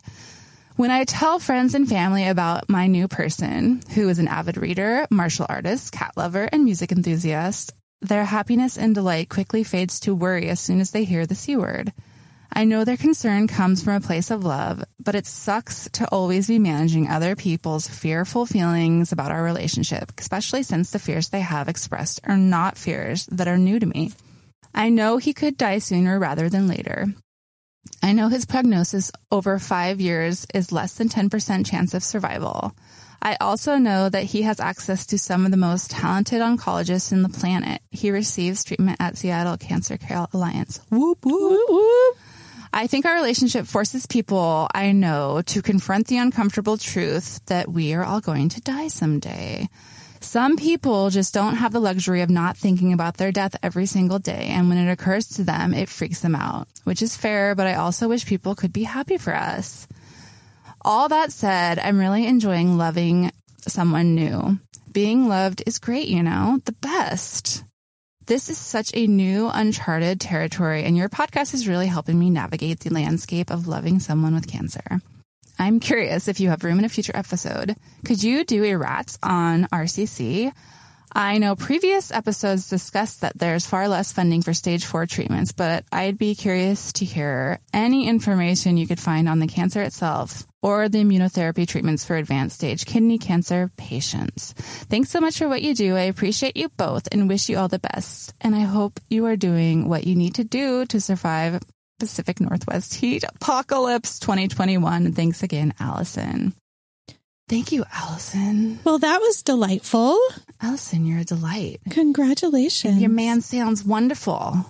[0.77, 5.05] When I tell friends and family about my new person, who is an avid reader,
[5.11, 10.47] martial artist, cat lover, and music enthusiast, their happiness and delight quickly fades to worry
[10.47, 11.91] as soon as they hear the C word.
[12.53, 16.47] I know their concern comes from a place of love, but it sucks to always
[16.47, 21.69] be managing other people's fearful feelings about our relationship, especially since the fears they have
[21.69, 24.11] expressed are not fears that are new to me.
[24.75, 27.07] I know he could die sooner rather than later,
[28.03, 32.75] I know his prognosis over five years is less than 10% chance of survival.
[33.21, 37.21] I also know that he has access to some of the most talented oncologists in
[37.21, 37.81] the planet.
[37.91, 40.79] He receives treatment at Seattle Cancer Care Alliance.
[40.89, 42.17] Whoop, whoop, whoop.
[42.73, 47.93] I think our relationship forces people I know to confront the uncomfortable truth that we
[47.93, 49.67] are all going to die someday.
[50.21, 54.19] Some people just don't have the luxury of not thinking about their death every single
[54.19, 54.47] day.
[54.51, 57.73] And when it occurs to them, it freaks them out, which is fair, but I
[57.73, 59.88] also wish people could be happy for us.
[60.79, 63.31] All that said, I'm really enjoying loving
[63.67, 64.60] someone new.
[64.91, 67.63] Being loved is great, you know, the best.
[68.32, 72.80] This is such a new, uncharted territory, and your podcast is really helping me navigate
[72.80, 75.02] the landscape of loving someone with cancer.
[75.60, 77.76] I'm curious if you have room in a future episode.
[78.06, 80.54] Could you do a rats on RCC?
[81.13, 85.84] I know previous episodes discussed that there's far less funding for stage four treatments, but
[85.91, 90.88] I'd be curious to hear any information you could find on the cancer itself or
[90.88, 94.54] the immunotherapy treatments for advanced stage kidney cancer patients.
[94.54, 95.97] Thanks so much for what you do.
[95.97, 98.34] I appreciate you both and wish you all the best.
[98.39, 101.62] And I hope you are doing what you need to do to survive
[102.00, 105.12] Pacific Northwest Heat Apocalypse 2021.
[105.12, 106.54] Thanks again, Allison.
[107.51, 108.79] Thank you, Allison.
[108.85, 110.17] Well, that was delightful.
[110.61, 111.81] Allison, you're a delight.
[111.89, 113.01] Congratulations.
[113.01, 114.65] Your man sounds wonderful.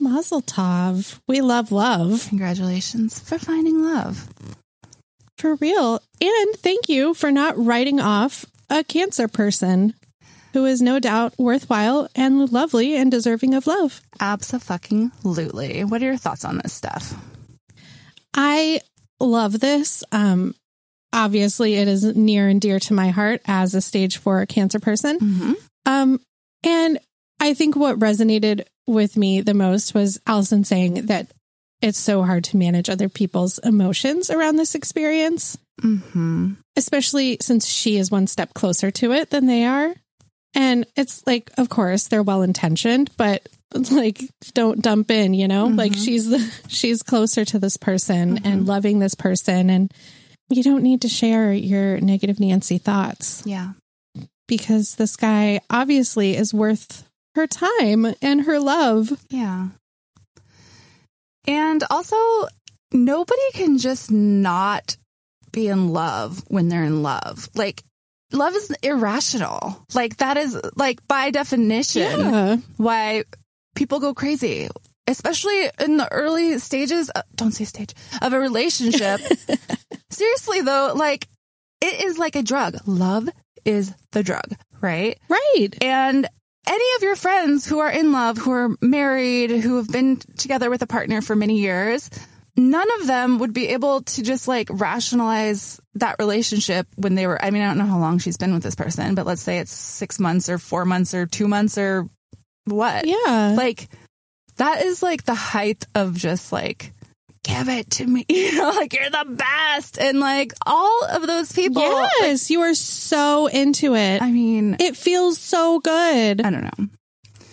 [0.00, 1.20] Mazel tov.
[1.28, 2.24] We love love.
[2.30, 4.26] Congratulations for finding love.
[5.36, 6.00] For real.
[6.18, 9.92] And thank you for not writing off a cancer person.
[10.54, 14.00] who is no doubt worthwhile and lovely and deserving of love.
[14.18, 15.84] Absolutely.
[15.84, 17.14] What are your thoughts on this stuff?
[18.32, 18.80] I
[19.20, 20.02] love this.
[20.10, 20.54] Um,
[21.14, 25.18] obviously, it is near and dear to my heart as a stage four cancer person.
[25.18, 25.52] Mm-hmm.
[25.86, 26.20] Um,
[26.64, 26.98] and
[27.40, 31.30] I think what resonated with me the most was Allison saying that
[31.80, 36.52] it's so hard to manage other people's emotions around this experience, Mm-hmm.
[36.76, 39.92] especially since she is one step closer to it than they are.
[40.54, 43.46] And it's like, of course, they're well intentioned, but
[43.90, 44.22] like,
[44.54, 49.00] don't dump in, you know, like she's the she's closer to this person and loving
[49.00, 49.92] this person, and
[50.50, 53.72] you don't need to share your negative Nancy thoughts Yeah.
[54.48, 57.04] because this guy obviously is worth
[57.34, 59.12] her time and her love.
[59.30, 59.68] Yeah.
[61.46, 62.16] And also,
[62.92, 64.96] nobody can just not
[65.52, 67.48] be in love when they're in love.
[67.54, 67.82] Like,
[68.32, 69.84] love is irrational.
[69.94, 72.56] Like, that is, like, by definition, Yeah.
[72.76, 73.24] why
[73.74, 74.68] people go crazy,
[75.06, 77.10] especially in the early stages.
[77.14, 79.20] uh, don't say stage of a relationship.
[80.14, 81.28] Seriously, though, like,
[81.80, 82.76] it is like a drug.
[82.86, 83.28] Love
[83.64, 85.18] is the drug, right?
[85.28, 85.68] Right.
[85.82, 86.28] And
[86.66, 90.70] any of your friends who are in love, who are married, who have been together
[90.70, 92.08] with a partner for many years,
[92.56, 97.42] none of them would be able to just like rationalize that relationship when they were.
[97.42, 99.58] I mean, I don't know how long she's been with this person, but let's say
[99.58, 102.08] it's six months or four months or two months or
[102.64, 103.06] what.
[103.06, 103.54] Yeah.
[103.56, 103.88] Like,
[104.56, 106.92] that is like the height of just like,
[107.44, 108.24] give it to me.
[108.34, 109.98] You know, like you're the best.
[109.98, 111.82] And like all of those people.
[112.20, 114.20] yes, you are so into it.
[114.20, 116.40] I mean, it feels so good.
[116.40, 116.88] I don't know.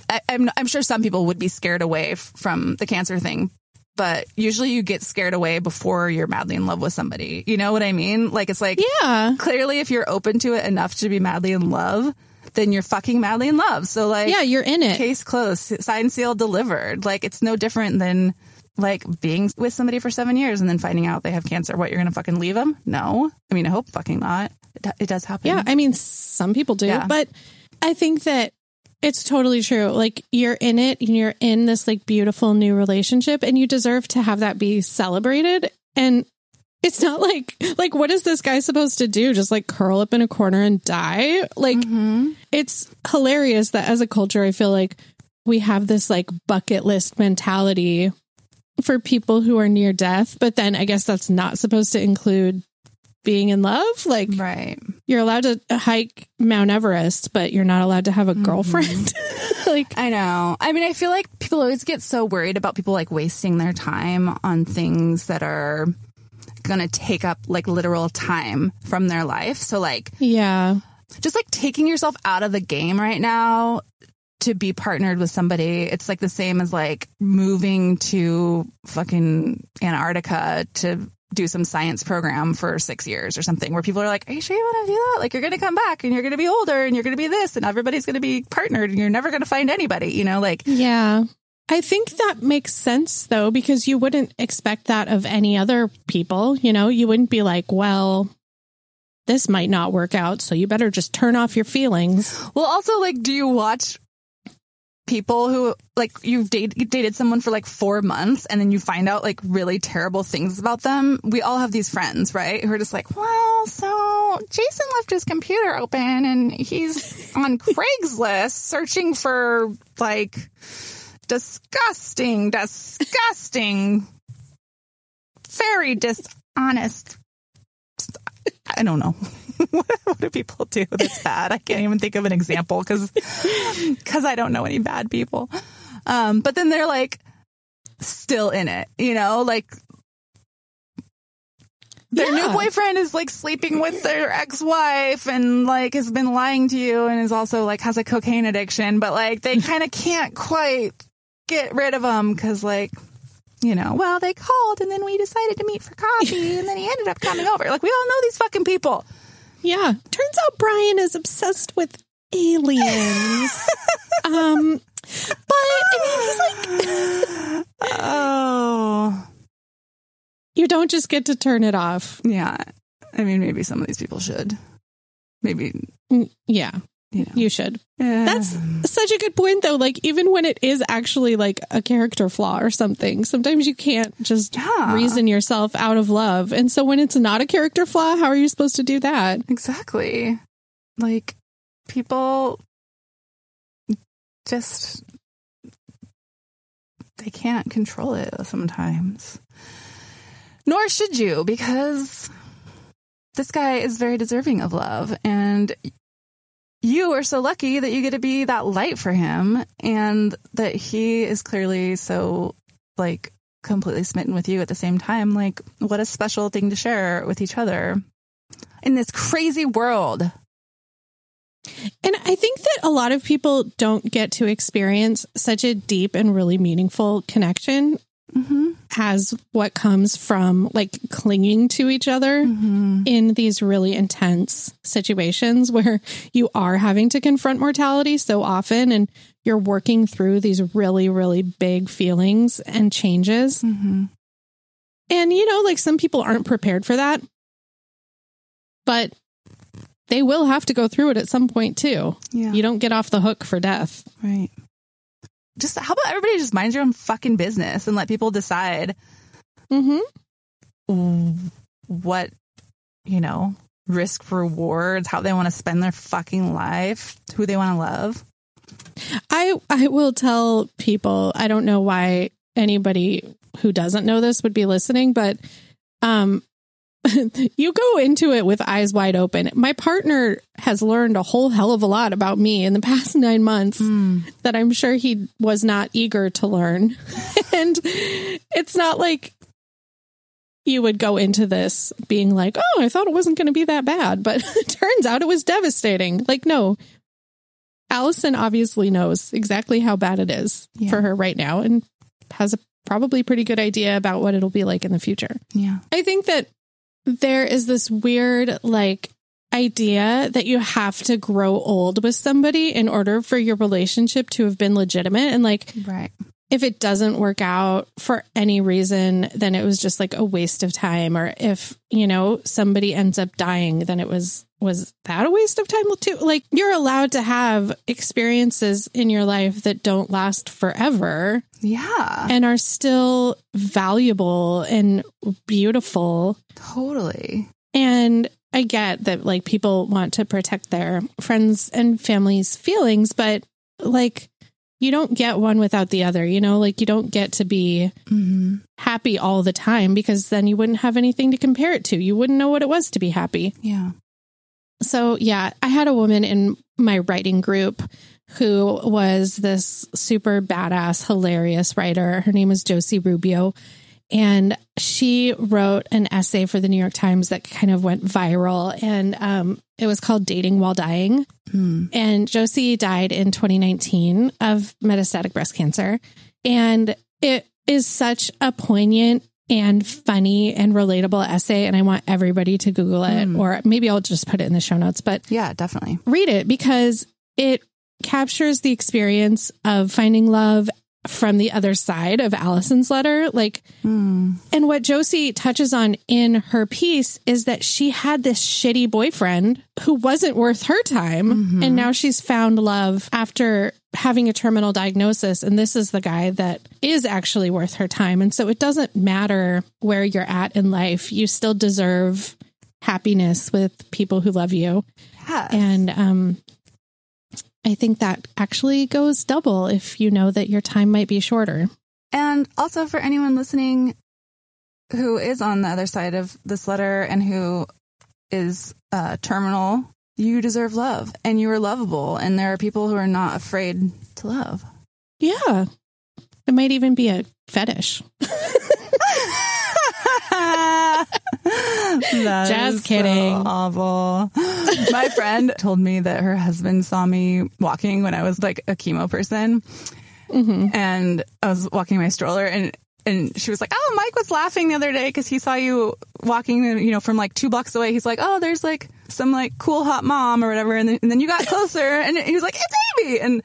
[0.10, 3.49] I, I'm I'm sure some people would be scared away f- from the cancer thing,
[3.95, 7.43] but usually you get scared away before you're madly in love with somebody.
[7.47, 8.32] You know what I mean?
[8.32, 9.36] Like it's like Yeah.
[9.38, 12.13] clearly if you're open to it enough to be madly in love,
[12.56, 13.88] then you're fucking madly in love.
[13.88, 14.97] So like Yeah, you're in it.
[14.97, 17.06] case closed, signed, sealed, delivered.
[17.06, 18.34] Like it's no different than
[18.82, 21.78] like being with somebody for seven years and then finding out they have cancer.
[21.78, 22.78] What you're gonna fucking leave them?
[22.86, 23.32] No.
[23.50, 24.52] I mean, I hope fucking not.
[24.76, 25.48] It, it does happen.
[25.48, 27.06] Yeah, I mean, some people do, Yeah.
[27.08, 27.28] but
[27.82, 28.54] I think that
[29.02, 29.88] it's totally true.
[29.88, 34.08] Like you're in it and you're in this like beautiful new relationship and you deserve
[34.10, 35.72] to have that be celebrated.
[35.96, 36.26] And
[36.84, 39.34] it's not like like what is this guy supposed to do?
[39.34, 41.48] Just like curl up in a corner and die?
[41.56, 42.32] Like Mm-hmm.
[42.52, 44.96] it's hilarious that as a culture I feel like
[45.46, 48.12] we have this like bucket list mentality
[48.82, 52.63] for people who are near death, but then I guess that's not supposed to include
[53.24, 54.06] being in love.
[54.06, 54.80] Like Right.
[55.06, 58.44] you're allowed to hike Mount Everest, but you're not allowed to have a mm-hmm.
[58.44, 59.13] girlfriend.
[59.67, 60.58] like, I know.
[60.60, 63.74] I mean, I feel like people always get so worried about people like wasting their
[63.74, 65.88] time on things that are
[66.63, 69.58] going to take up like literal time from their life.
[69.58, 70.78] So, like, yeah,
[71.20, 73.82] just like taking yourself out of the game right now
[74.41, 80.67] to be partnered with somebody, it's like the same as like moving to fucking Antarctica
[80.75, 84.34] to do some science program for six years or something where people are like, Are
[84.34, 85.17] you sure you want to do that?
[85.21, 87.15] Like, you're going to come back and you're going to be older and you're going
[87.15, 89.69] to be this and everybody's going to be partnered and you're never going to find
[89.69, 90.39] anybody, you know?
[90.39, 91.23] Like, yeah.
[91.69, 96.58] I think that makes sense though, because you wouldn't expect that of any other people.
[96.58, 98.30] You know, you wouldn't be like, well,
[99.27, 102.38] this might not work out, so you better just turn off your feelings.
[102.54, 103.97] Well, also, like, do you watch
[105.12, 109.10] people who, like, you've date, dated someone for like four months and then you find
[109.10, 111.19] out like really terrible things about them?
[111.21, 112.63] We all have these friends, right?
[112.63, 118.52] Who are just like, well, so Jason left his computer open and he's on Craigslist
[118.52, 120.38] searching for like
[121.28, 124.08] disgusting, disgusting,
[125.50, 127.17] very dishonest.
[128.78, 129.13] I don't know.
[129.69, 131.52] What, what do people do that's bad?
[131.52, 135.50] I can't even think of an example because because I don't know any bad people.
[136.06, 137.19] Um, but then they're like
[138.00, 139.65] still in it, you know, like
[142.12, 142.47] their Yeah.
[142.47, 147.08] new boyfriend is like sleeping with their ex-wife and like has been lying to you
[147.08, 150.91] and is also like has a cocaine addiction, but like they kind of can't quite
[151.47, 152.91] get rid of him because like
[153.63, 156.78] you know, well, they called and then we decided to meet for coffee and then
[156.78, 157.65] he ended up coming over.
[157.65, 159.06] Like, we all know these fucking people.
[159.62, 159.93] Yeah.
[160.12, 162.02] Turns out Brian is obsessed with
[162.34, 163.70] aliens.
[164.26, 169.28] um, but I mean, he's like, Oh,
[170.55, 172.22] you don't just get to turn it off.
[172.24, 172.57] yeah.
[173.14, 174.57] I mean, maybe some of these people should.
[175.41, 175.74] Maybe,
[176.12, 176.72] Mm, Yeah,
[177.12, 177.32] you know.
[177.36, 177.80] you should.
[177.97, 178.26] Yeah.
[178.26, 178.57] That's
[178.89, 179.76] such a good point, though.
[179.76, 184.20] Like, even when it is actually like a character flaw or something, sometimes you can't
[184.22, 184.93] just Yeah.
[184.93, 186.51] reason yourself out of love.
[186.53, 189.41] And so when it's not a character flaw, how are you supposed to do that?
[189.49, 190.39] exactly.
[190.97, 191.36] Like,
[191.88, 192.59] people
[194.47, 195.03] just
[197.18, 199.39] they can't control it sometimes.
[200.66, 202.30] Nor should you, because
[203.36, 205.16] this guy is very deserving of love.
[205.24, 205.76] And
[206.82, 210.75] you are so lucky that you get to be that light for him and that
[210.75, 212.55] he is clearly so
[212.97, 213.32] like
[213.63, 215.34] completely smitten with you at the same time.
[215.34, 218.01] Like, what a special thing to share with each other
[218.84, 220.21] in this crazy world.
[222.03, 226.15] And I think that a lot of people don't get to experience such a deep
[226.15, 227.99] and really meaningful connection
[228.36, 228.71] Mm-hmm.
[228.97, 233.03] as what comes from like clinging to each other Mm-hmm.
[233.05, 236.01] in these really intense situations where
[236.34, 239.09] you are having to confront mortality so often and
[239.43, 243.63] you're working through these really, really big feelings and changes.
[243.63, 244.05] Mm-hmm.
[245.09, 247.21] And, you know, like some people aren't prepared for that,
[248.86, 249.13] but
[250.07, 252.15] they will have to go through it at some point too.
[252.32, 252.51] Yeah.
[252.51, 254.03] You don't get off the hook for death.
[254.23, 254.49] Right.
[255.58, 258.95] Just how about everybody just mind your own fucking business and let people decide
[259.72, 261.47] Mm-hmm.
[261.88, 262.30] what,
[263.06, 263.56] you know,
[263.88, 268.26] risk rewards, how they want to spend their fucking life, who they want to love.
[269.30, 271.32] I I will tell people.
[271.36, 275.38] I don't know why anybody who doesn't know this would be listening, but
[276.02, 276.43] um,
[277.58, 279.49] you go into it with eyes wide open.
[279.56, 283.16] My partner has learned a whole hell of a lot about me in the past
[283.16, 283.80] nine months
[284.43, 286.95] that I'm sure he was not eager to learn,
[287.54, 289.34] and it's not like
[290.66, 293.66] you would go into this being like, "Oh, I thought it wasn't going to be
[293.66, 296.24] that bad," but it turns out it was devastating.
[296.28, 296.78] Like, no,
[297.89, 300.91] Allison obviously knows exactly how bad it is Yeah.
[300.91, 301.84] for her right now and
[302.32, 305.36] has a probably pretty good idea about what it'll be like in the future.
[305.54, 305.80] Yeah.
[305.91, 306.47] I think that
[307.06, 309.10] there is this weird like
[309.54, 314.45] idea that you have to grow old with somebody in order for your relationship to
[314.45, 316.12] have been legitimate and like Right.
[316.52, 320.62] If it doesn't work out for any reason then it was just like a waste
[320.64, 325.26] of time or if you know somebody ends up dying then it was was that
[325.26, 329.82] a waste of time too like you're allowed to have experiences in your life that
[329.82, 332.28] don't last forever Yeah.
[332.30, 335.04] and are still valuable and
[335.47, 337.47] beautiful Totally.
[337.74, 343.43] and I get that like people want to protect their friends and family's feelings, but
[343.80, 344.28] like
[344.82, 347.91] you don't get one without the other, you know, like you don't get to be
[348.07, 348.55] Mm-hmm.
[348.79, 351.95] happy all the time because then you wouldn't have anything to compare it to.
[351.97, 353.53] You wouldn't know what it was to be happy.
[353.61, 353.91] Yeah.
[354.82, 357.82] So, yeah, I had a woman in my writing group
[358.38, 362.21] who was this super badass, hilarious writer.
[362.21, 363.53] Her name was Josie Rubio.
[364.12, 368.78] And she wrote an essay for the New York Times that kind of went viral.
[368.84, 371.26] And um, it was called Dating While Dying.
[371.49, 371.89] Mm.
[371.93, 375.99] And Josie died in 2019 of metastatic breast cancer.
[376.43, 381.66] And it is such a poignant and funny and relatable essay.
[381.66, 383.38] And I want everybody to Google it, Mm.
[383.39, 385.01] or maybe I'll just put it in the show notes.
[385.01, 385.99] But Yeah, definitely.
[386.05, 387.05] read it because
[387.38, 387.62] it
[388.03, 390.70] captures the experience of finding love
[391.08, 393.30] from the other side of Allison's letter.
[393.32, 394.36] Like, Mm.
[394.54, 399.64] and what Josie touches on in her piece is that she had this shitty boyfriend
[399.82, 401.64] who wasn't worth her time.
[401.64, 405.41] And now she's found love after having a terminal diagnosis.
[405.41, 408.22] And this is the guy that is actually worth her time.
[408.22, 412.36] And so it doesn't matter where you're at in life, you still deserve
[412.84, 414.84] happiness with people who love you.
[415.28, 415.47] Yeah.
[415.52, 416.38] And um,
[417.66, 421.70] I think that actually goes double if you know that your time might be shorter.
[422.12, 423.95] And also for anyone listening
[424.91, 427.66] who is on the other side of this letter and who
[428.32, 429.86] is uh, terminal,
[430.18, 432.18] you deserve love and you are lovable.
[432.18, 434.64] And there are people who are not afraid to love.
[435.20, 435.66] Yeah.
[436.47, 438.01] It might even be a fetish.
[442.12, 443.34] Just is so kidding.
[443.36, 444.32] awful.
[444.91, 448.76] My friend told me that her husband saw me walking when I was like a
[448.76, 449.62] chemo person,
[450.32, 452.76] hmm and I was walking my stroller, and
[453.06, 455.95] and she was like, "Oh, Mike was laughing the other day because he saw you
[456.24, 457.91] walking, you know, from like two blocks away.
[457.93, 461.12] He's like, oh, there's like some like cool hot mom or whatever, and then, and
[461.12, 463.41] then you got closer, and he was like, it's Amy, and."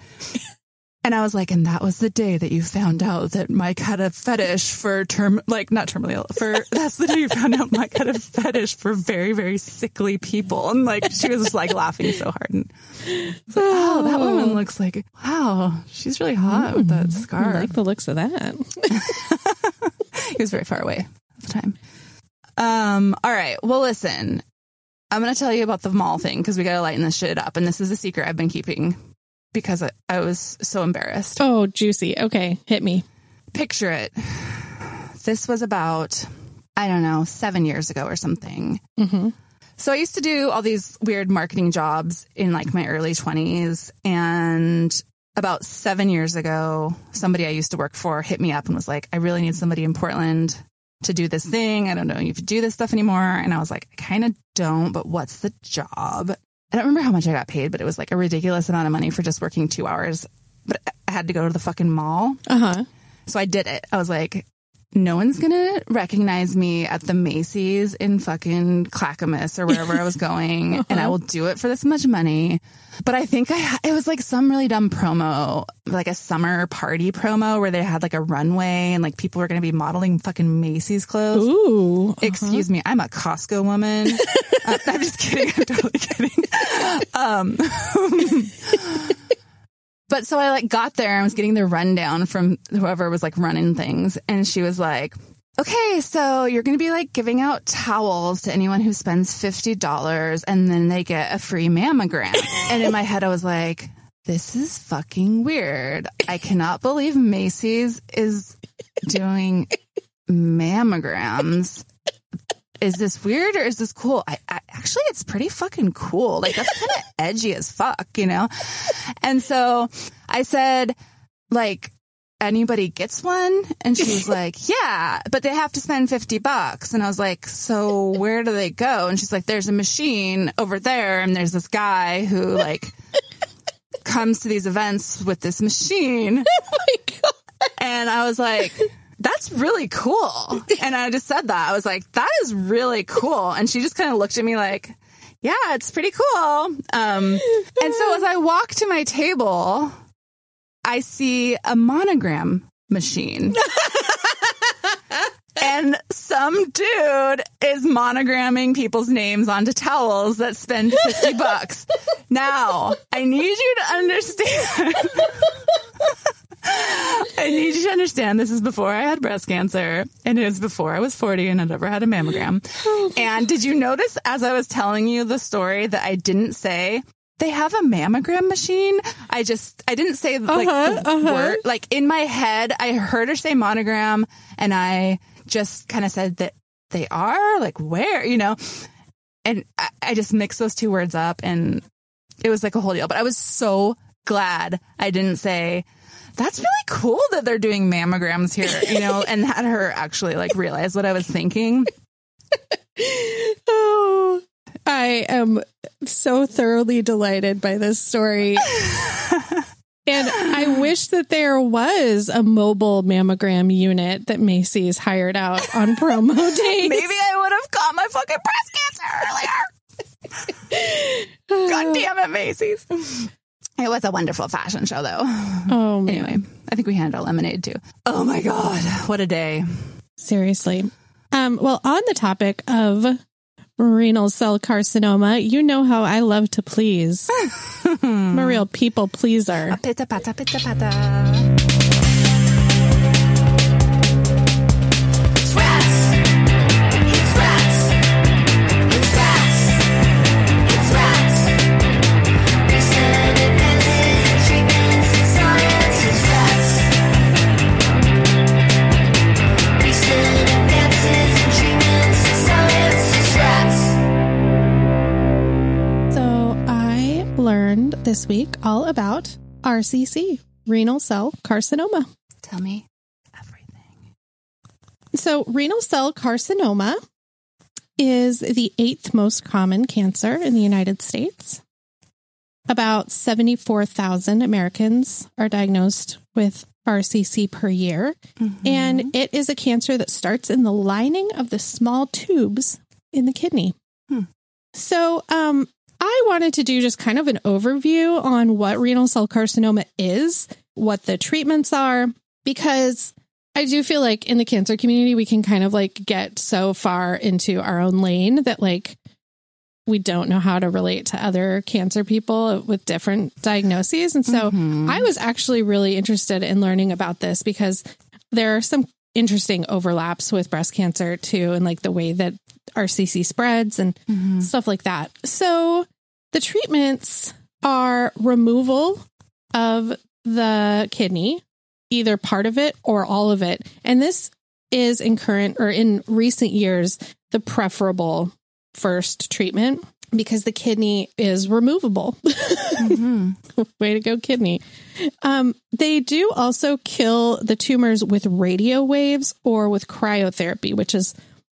[1.07, 3.79] And I was like, and that was the day that you found out that Mike
[3.79, 7.55] had a fetish for term, like not terminally ill, for that's the day you found
[7.55, 10.69] out Mike had a fetish for very, very sickly people.
[10.69, 12.51] And like, she was just like laughing so hard.
[12.51, 12.73] And
[13.07, 17.61] I was like, oh, that woman looks like, wow, she's really hot with that I
[17.61, 18.57] like the looks of that.
[20.31, 21.79] he was very far away at the time.
[22.57, 23.59] Um, all right.
[23.63, 24.43] Well, listen,
[25.13, 27.17] I'm going to tell you about the mall thing because we got to lighten this
[27.17, 27.57] shit up.
[27.57, 28.97] And this is a secret I've been keeping
[29.57, 31.39] because I, I was so embarrassed.
[31.41, 32.15] Oh, juicy.
[32.19, 33.05] Okay, hit me.
[33.55, 34.13] Picture it.
[35.25, 36.27] This was about,
[36.77, 38.79] I don't know, seven years ago or something.
[39.01, 39.31] Mm-hmm.
[39.79, 43.93] So I used to do all these weird marketing jobs in like my early 20s.
[44.05, 45.03] And
[45.37, 48.87] about seven years ago, somebody I used to work for hit me up and was
[48.87, 50.55] like, I really need somebody in Portland
[51.05, 51.89] to do this thing.
[51.89, 53.23] I don't know if you do this stuff anymore.
[53.23, 56.37] And I was like, I kind of don't, but what's the job?
[56.77, 58.85] I don't remember how much I got paid, but it was like a ridiculous amount
[58.85, 60.27] of money for just working two hours.
[60.67, 62.37] But I had to go to the fucking mall.
[62.47, 62.85] Uh huh.
[63.27, 63.87] So I did it.
[63.91, 64.45] I was like,
[64.95, 70.17] no one's gonna recognize me at the Macy's in fucking Clackamas or wherever I was
[70.29, 72.61] going, and I will do it for this much money.
[73.05, 77.13] But I think I it was like some really dumb promo, like a summer party
[77.13, 80.61] promo where they had like a runway and like people were gonna be modeling fucking
[80.61, 81.45] Macy's clothes.
[81.47, 82.15] Ooh.
[82.23, 84.09] Excuse me, I'm a Costco woman.
[84.67, 85.53] uh, I'm just kidding.
[85.57, 86.45] I'm totally kidding.
[87.13, 87.59] Um,
[90.09, 93.37] but so I like got there and was getting the rundown from whoever was like
[93.39, 95.15] running things, and she was like,
[95.59, 99.75] "Okay, so you're going to be like giving out towels to anyone who spends fifty
[99.75, 102.35] dollars, and then they get a free mammogram."
[102.71, 103.89] and in my head, I was like.
[104.25, 106.09] This is fucking weird.
[106.27, 108.57] I cannot believe Macy's is
[109.07, 109.69] doing
[110.29, 111.85] mammograms
[112.81, 114.23] is this weird or is this cool?
[114.27, 116.41] I, I, actually, it's pretty fucking cool.
[116.41, 118.49] Like that's kind of edgy as fuck, you know?
[119.23, 119.89] And so
[120.29, 120.95] I said,
[121.51, 121.91] like,
[122.41, 123.63] anybody gets one?
[123.81, 126.95] And she was like, yeah, but they have to spend 50 bucks.
[126.95, 129.09] And I was like, so where do they go?
[129.09, 131.21] And she's like, there's a machine over there.
[131.21, 132.93] And there's this guy who like
[134.05, 136.45] comes to these events with this machine.
[136.47, 137.71] Oh my god.
[137.79, 138.73] And I was like,
[139.19, 140.63] that's really cool.
[140.83, 141.71] And I just said that.
[141.71, 143.51] I was like, that is really cool.
[143.51, 144.91] And she just kind of looked at me like,
[145.41, 146.77] yeah, it's pretty cool.
[146.93, 147.39] Um,
[147.83, 149.93] and so as I walk to my table,
[150.85, 153.55] I see a monogram machine.
[155.63, 161.87] and some dude is monogramming people's names onto towels that spend 50 bucks.
[162.31, 164.95] Now, I need you to understand.
[167.39, 170.61] I need you to understand this is before I had breast cancer and it was
[170.61, 172.63] before I was 40 and had ever had a mammogram.
[173.19, 177.03] And did you notice as I was telling you the story that I didn't say
[177.41, 179.01] they have a mammogram machine?
[179.29, 181.35] I just, I didn't say like Uh-huh, the uh-huh.
[181.35, 184.25] word, like in my head, I heard her say monogram
[184.57, 186.55] and I just kind of said that
[186.91, 188.55] they are like where, you know,
[189.45, 191.83] and I, I just mixed those two words up and
[192.45, 193.09] it was like a whole deal.
[193.09, 193.97] But I was so
[194.27, 195.85] glad I didn't say,
[196.37, 200.55] that's really cool that they're doing mammograms here, you know, and had her actually like
[200.55, 201.87] realize what I was thinking.
[203.69, 204.43] Oh,
[204.87, 205.63] I am
[206.05, 208.57] so thoroughly delighted by this story.
[210.07, 215.97] and I wish that there was a mobile mammogram unit that Macy's hired out on
[215.97, 216.89] promo days.
[216.89, 219.67] Maybe I would have caught my fucking breast cancer earlier.
[221.49, 222.87] God damn it, Macy's.
[223.79, 225.23] It was a wonderful fashion show, though.
[225.69, 226.15] Oh, man.
[226.25, 227.75] Anyway, I think we handed out lemonade too.
[228.07, 229.65] Oh my God, what a day.
[230.17, 230.89] Seriously.
[231.33, 233.05] Um, well, on the topic of
[233.77, 237.29] renal cell carcinoma, you know how I love to please.
[238.03, 239.77] I'm a real people pleaser.
[239.83, 241.76] Pitta pata, pitta pata.
[268.07, 272.07] This week all about RCC, renal cell carcinoma.
[272.41, 272.87] Tell me
[273.37, 274.15] everything.
[275.17, 276.95] So, renal cell carcinoma
[277.99, 281.63] is the eighth most common cancer in the United States.
[282.69, 288.15] About 74,000 Americans are diagnosed with RCC per year.
[288.65, 292.79] And it is a cancer that starts in the lining of the small tubes
[293.13, 293.75] in the kidney.
[294.09, 294.21] Hmm.
[294.75, 295.67] So, um,
[296.07, 300.49] I wanted to do just kind of an overview on what renal cell carcinoma is,
[300.75, 302.09] what the treatments are,
[302.45, 303.13] because
[303.55, 306.75] I do feel like in the cancer community, we can kind of like get so
[306.75, 308.97] far into our own lane that like
[309.87, 314.15] we don't know how to relate to other cancer people with different diagnoses.
[314.17, 314.91] And so Mhm.
[314.91, 317.85] I was actually really interested in learning about this because
[318.33, 322.35] there are some interesting overlaps with breast cancer too, and like the way that
[322.75, 324.43] RCC spreads and Mhm.
[324.43, 325.11] stuff like that.
[325.25, 325.87] So
[326.37, 327.33] the treatments
[327.63, 329.01] are removal
[329.55, 329.95] of
[330.27, 331.43] the kidney,
[331.89, 333.67] either part of it or all of it.
[333.83, 334.31] And this
[334.71, 336.99] is in current or in recent years
[337.31, 338.33] the preferable
[338.75, 339.83] first treatment
[340.15, 342.19] because the kidney is removable.
[343.81, 344.61] Way to go, kidney.
[345.23, 351.15] Um, they do also kill the tumors with radio waves or with cryotherapy, which is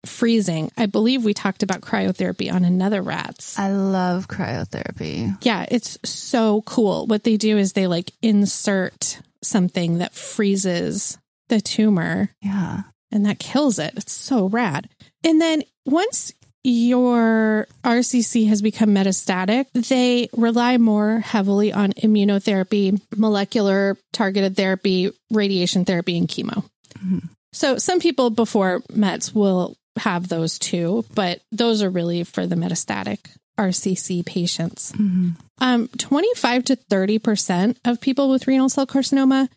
[0.05, 0.71] freezing.
[0.77, 3.57] I believe we talked about cryotherapy on another rats.
[3.59, 5.37] I love cryotherapy.
[5.43, 7.07] Yeah, it's so cool.
[7.07, 11.17] What they do is they like insert something that freezes
[11.49, 12.83] the tumor Yeah.
[13.11, 13.93] and that kills it.
[13.95, 14.89] It's so rad.
[15.23, 16.33] And then once
[16.63, 25.85] your RCC has become metastatic, they rely more heavily on immunotherapy, molecular targeted therapy, radiation
[25.85, 26.65] therapy, and chemo.
[26.99, 27.19] Mm-hmm.
[27.53, 32.55] So some people before Mets will have those too, but those are really for the
[32.55, 33.19] metastatic
[33.59, 34.93] RCC patients.
[35.59, 39.49] Um, 25 to 30% of people with renal cell carcinoma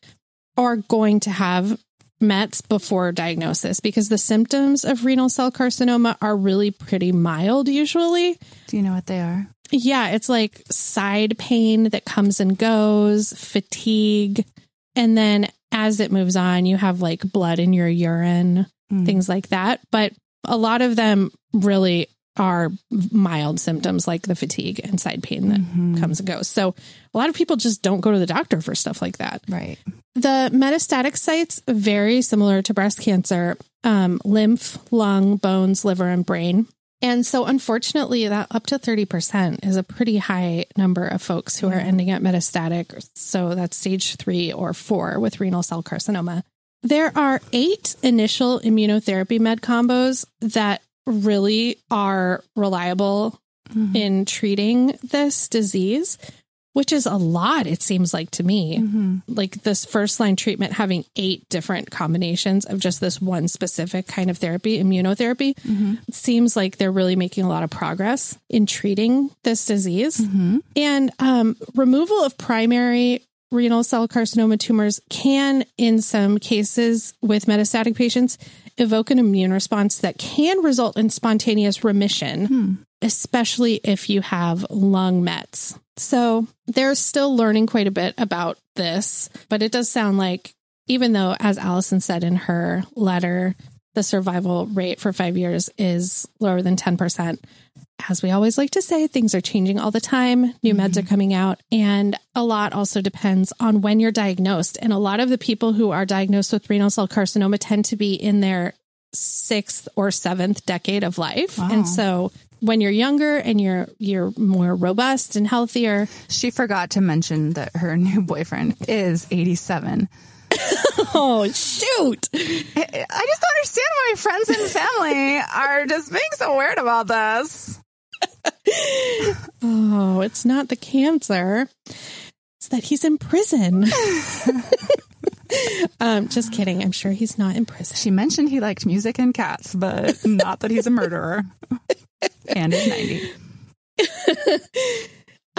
[0.57, 1.78] are going to have
[2.22, 8.38] Mets before diagnosis because the symptoms of renal cell carcinoma are really pretty mild usually.
[8.66, 9.47] Do you know what they are?
[9.70, 14.45] Yeah, it's like side pain that comes and goes, fatigue,
[14.97, 19.07] and then as it moves on, you have like blood in your urine, Mm.
[19.07, 19.78] things like that.
[19.93, 20.12] But
[20.45, 22.70] a lot of them really are
[23.12, 26.01] mild symptoms like the fatigue and side pain that Mhm.
[26.01, 26.49] comes and goes.
[26.49, 26.74] So
[27.12, 29.43] a lot of people just don't go to the doctor for stuff like that.
[29.49, 29.78] Right.
[30.14, 36.66] The metastatic sites very similar to breast cancer, um, lymph, lung, bones, liver, and brain.
[37.03, 41.68] And so, unfortunately, that up to 30% is a pretty high number of folks who
[41.68, 43.03] are ending up metastatic.
[43.14, 46.43] So, that's stage three or four with renal cell carcinoma.
[46.83, 53.39] There are eight initial immunotherapy med combos that really are reliable
[53.74, 53.95] Mhm.
[53.97, 56.18] in treating this disease,
[56.72, 59.22] which is a lot, it seems like to me Mhm.
[59.28, 64.31] like this first line treatment having eight different combinations of just this one specific kind
[64.31, 65.99] of therapy, immunotherapy, Mhm.
[66.09, 70.18] it seems like they're really making a lot of progress in treating this disease.
[70.18, 70.62] Mhm.
[70.76, 77.96] And um, removal of primary renal cell carcinoma tumors can, in some cases with metastatic
[77.96, 78.38] patients,
[78.78, 82.72] evoke an immune response that can result in spontaneous remission Hmm.
[83.03, 85.78] especially if you have lung mets.
[85.96, 90.53] So they're still learning quite a bit about this, but it does sound like,
[90.86, 93.55] even though, as Allison said in her letter,
[93.94, 97.38] the survival rate for five years is lower than 10%.
[98.09, 100.55] As we always like to say, things are changing all the time.
[100.62, 101.09] New meds are mm-hmm.
[101.09, 104.78] coming out, and a lot also depends on when you're diagnosed.
[104.80, 107.96] And a lot of the people who are diagnosed with renal cell carcinoma tend to
[107.96, 108.74] be in their
[109.12, 111.59] sixth or seventh decade of life.
[111.59, 111.68] Wow.
[111.70, 117.01] And so when you're younger and you're you're more robust and healthier, She forgot to
[117.01, 120.09] mention that her new boyfriend is 87.
[121.14, 122.28] oh shoot.
[122.34, 127.80] I just don't understand why friends and family are just being so weird about this.
[129.62, 131.68] Oh, it's not the cancer.
[131.86, 133.84] It's that he's in prison.
[136.01, 136.82] um, just kidding.
[136.82, 137.97] I'm sure he's not in prison.
[137.97, 141.45] She mentioned he liked music and cats, but not that he's a murderer.
[142.49, 143.32] and is 90.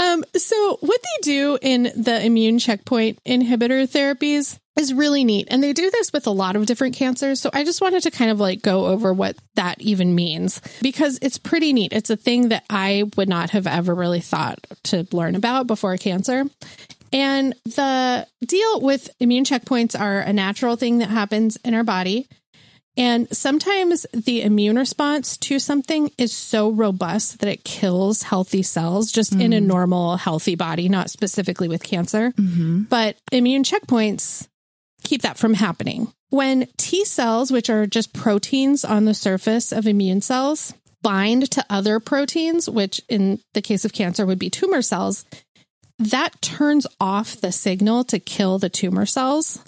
[0.02, 5.48] Um, so what they do in the immune checkpoint inhibitor therapies is really neat.
[5.52, 7.40] And they do this with a lot of different cancers.
[7.40, 11.20] So I just wanted to kind of like go over what that even means because
[11.22, 11.94] it's pretty neat.
[11.94, 15.96] It's a thing that I would not have ever really thought to learn about before
[15.98, 16.46] cancer.
[17.14, 22.28] And the deal with immune checkpoints are a natural thing that happens in our body.
[22.98, 29.12] And sometimes the immune response to something is so robust that it kills healthy cells
[29.12, 29.66] just in a mm.
[29.66, 32.32] normal, healthy body, not specifically with cancer.
[32.32, 32.84] Mm-hmm.
[32.84, 34.48] But immune checkpoints
[35.04, 36.12] keep that from happening.
[36.30, 41.66] When T cells, which are just proteins on the surface of immune cells, bind to
[41.70, 45.26] other proteins, which in the case of cancer would be tumor cells,
[45.98, 49.60] that turns off the signal to kill the tumor cells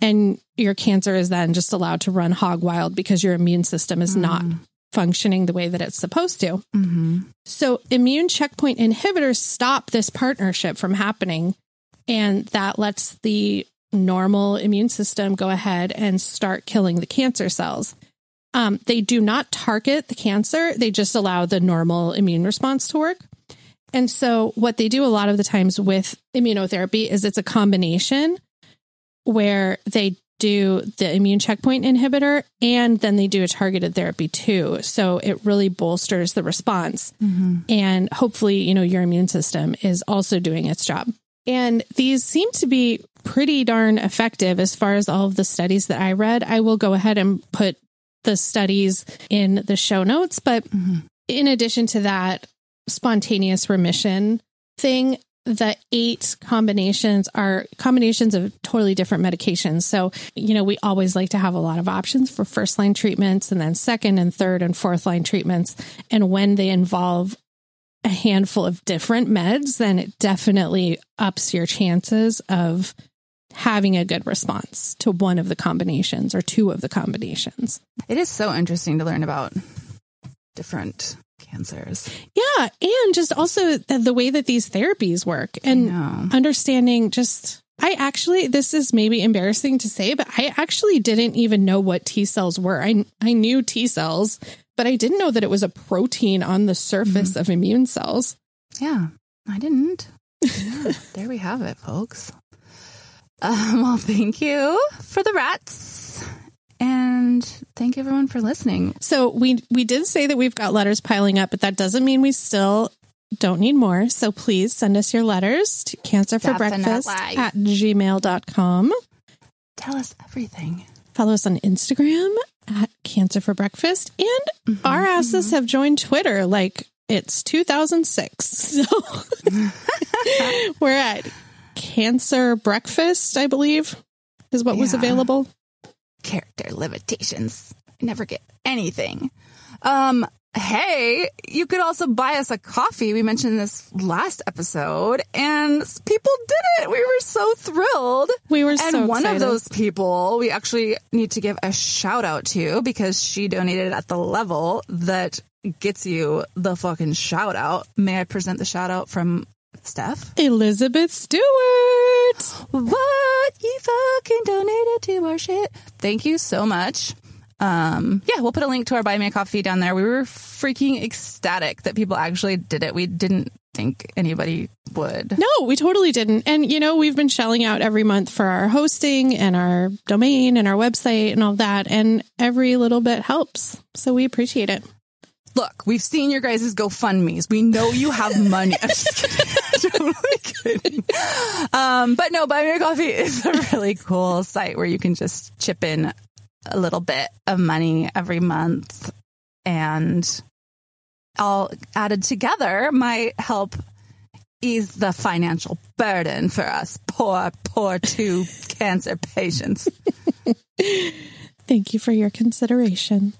[0.00, 4.02] and your cancer is then just allowed to run hog wild because your immune system
[4.02, 4.44] is not
[4.92, 6.62] functioning the way that it's supposed to.
[6.74, 7.20] Mm-hmm.
[7.44, 11.54] So, immune checkpoint inhibitors stop this partnership from happening,
[12.06, 17.94] and that lets the normal immune system go ahead and start killing the cancer cells.
[18.54, 22.98] Um, they do not target the cancer, they just allow the normal immune response to
[22.98, 23.18] work.
[23.92, 27.42] And so, what they do a lot of the times with immunotherapy is it's a
[27.42, 28.38] combination
[29.28, 34.80] where they do the immune checkpoint inhibitor and then they do a targeted therapy too.
[34.82, 37.12] So it really bolsters the response.
[37.22, 37.58] Mm-hmm.
[37.68, 41.08] And hopefully, you know, your immune system is also doing its job.
[41.46, 45.88] And these seem to be pretty darn effective as far as all of the studies
[45.88, 46.42] that I read.
[46.42, 47.76] I will go ahead and put
[48.24, 50.38] the studies in the show notes.
[50.38, 51.00] But mm-hmm.
[51.26, 52.46] in addition to that
[52.88, 54.40] spontaneous remission
[54.78, 55.18] thing,
[55.54, 59.82] the eight combinations are combinations of totally different medications.
[59.82, 62.94] So, you know, we always like to have a lot of options for first line
[62.94, 65.76] treatments and then second and third and fourth line treatments.
[66.10, 67.36] And when they involve
[68.04, 72.94] a handful of different meds, then it definitely ups your chances of
[73.54, 77.80] having a good response to one of the combinations or two of the combinations.
[78.06, 79.52] It is so interesting to learn about
[80.54, 81.16] different
[81.50, 82.08] cancers.
[82.34, 82.68] Yeah.
[82.80, 88.48] And just also the the way that these therapies work and understanding just, I actually,
[88.48, 92.58] this is maybe embarrassing to say, but I actually didn't even know what T cells
[92.58, 92.82] were.
[92.82, 94.40] I, I knew T cells,
[94.76, 98.36] but I didn't know that it was a protein on the surface of immune cells.
[98.80, 99.08] Yeah,
[99.48, 100.08] I didn't.
[100.42, 102.32] Yeah, there we have it, folks.
[103.40, 106.24] Um, well, thank you for the rats.
[106.80, 108.96] And thank you everyone for listening.
[109.00, 112.22] So we we did say that we've got letters piling up, but that doesn't mean
[112.22, 112.92] we still
[113.36, 114.08] don't need more.
[114.08, 118.92] So please send us your letters to cancer for breakfast at gmail.com.
[119.76, 120.84] Tell us everything.
[121.14, 122.34] Follow us on Instagram
[122.68, 124.12] at cancer for breakfast.
[124.18, 125.18] And mm-hmm, our mm-hmm.
[125.18, 128.54] asses have joined Twitter like it's 2006.
[128.68, 128.84] So
[130.80, 131.28] we're at
[131.74, 133.96] cancer breakfast, I believe,
[134.52, 135.46] is what was available.
[136.22, 137.74] Character limitations.
[137.88, 139.30] I never get anything.
[139.82, 143.12] Um, hey, you could also buy us a coffee.
[143.12, 146.90] We mentioned this last episode, and people did it.
[146.90, 148.30] We were so thrilled.
[148.48, 152.24] We were And so one of those people we actually need to give a shout
[152.24, 155.40] out to because she donated at the level that
[155.80, 157.86] gets you the fucking shout out.
[157.96, 159.46] May I present the shout out from
[159.82, 160.38] Stef?
[160.38, 161.42] Elizabeth Stewart.
[162.70, 163.52] What?
[163.60, 165.70] You fucking donated to our shit.
[165.98, 167.14] Thank you so much.
[167.60, 169.94] Um, yeah, we'll put a link to our Buy Me a Coffee down there.
[169.94, 172.94] We were freaking ecstatic that people actually did it.
[172.94, 175.36] We didn't think anybody would.
[175.38, 176.44] No, we totally didn't.
[176.46, 180.56] And, you know, we've been shelling out every month for our hosting and our domain
[180.56, 181.90] and our website and all that.
[181.90, 183.80] And every little bit helps.
[183.94, 184.84] So we appreciate it.
[185.54, 187.48] Look, we've seen your guys' GoFundMe's.
[187.50, 188.76] We know you have money.
[189.94, 191.02] I'm just kidding.
[191.02, 191.68] totally.
[191.72, 195.14] Um, but no, Buy Me a Coffee is a really cool site where you can
[195.14, 196.12] just chip in
[196.66, 199.12] a little bit of money every month
[199.64, 200.42] and
[201.38, 203.76] all added together might help
[204.60, 208.44] ease the financial burden for us poor, poor two
[208.78, 209.88] cancer patients.
[211.66, 213.34] Thank you for your consideration.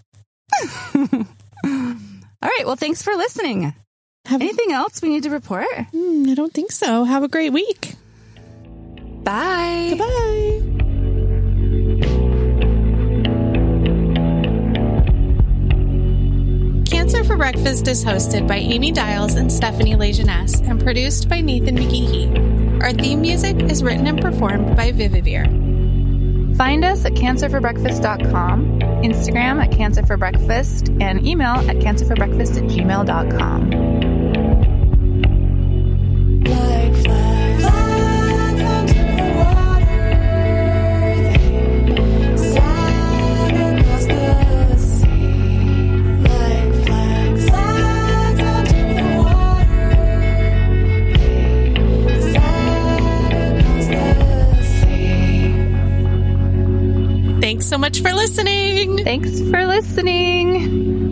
[2.40, 2.66] All right.
[2.66, 3.74] Well, thanks for listening.
[4.28, 5.66] Have, Anything else we need to report?
[5.90, 7.04] Hmm, I don't think so.
[7.04, 7.94] Have a great week.
[9.24, 9.94] Bye.
[9.98, 10.62] Bye.
[16.90, 21.78] Cancer for Breakfast is hosted by Amy Dials and Stephanie Lejeunesse and produced by Nathan
[21.78, 22.82] McGeehee.
[22.82, 25.46] Our theme music is written and performed by Vivivere.
[26.58, 33.97] Find us at cancerforbreakfast.com, Instagram at cancerforbreakfast, and email at cancerforbreakfast at gmail.com.
[57.68, 59.04] so much for listening.
[59.04, 61.07] Thanks for listening.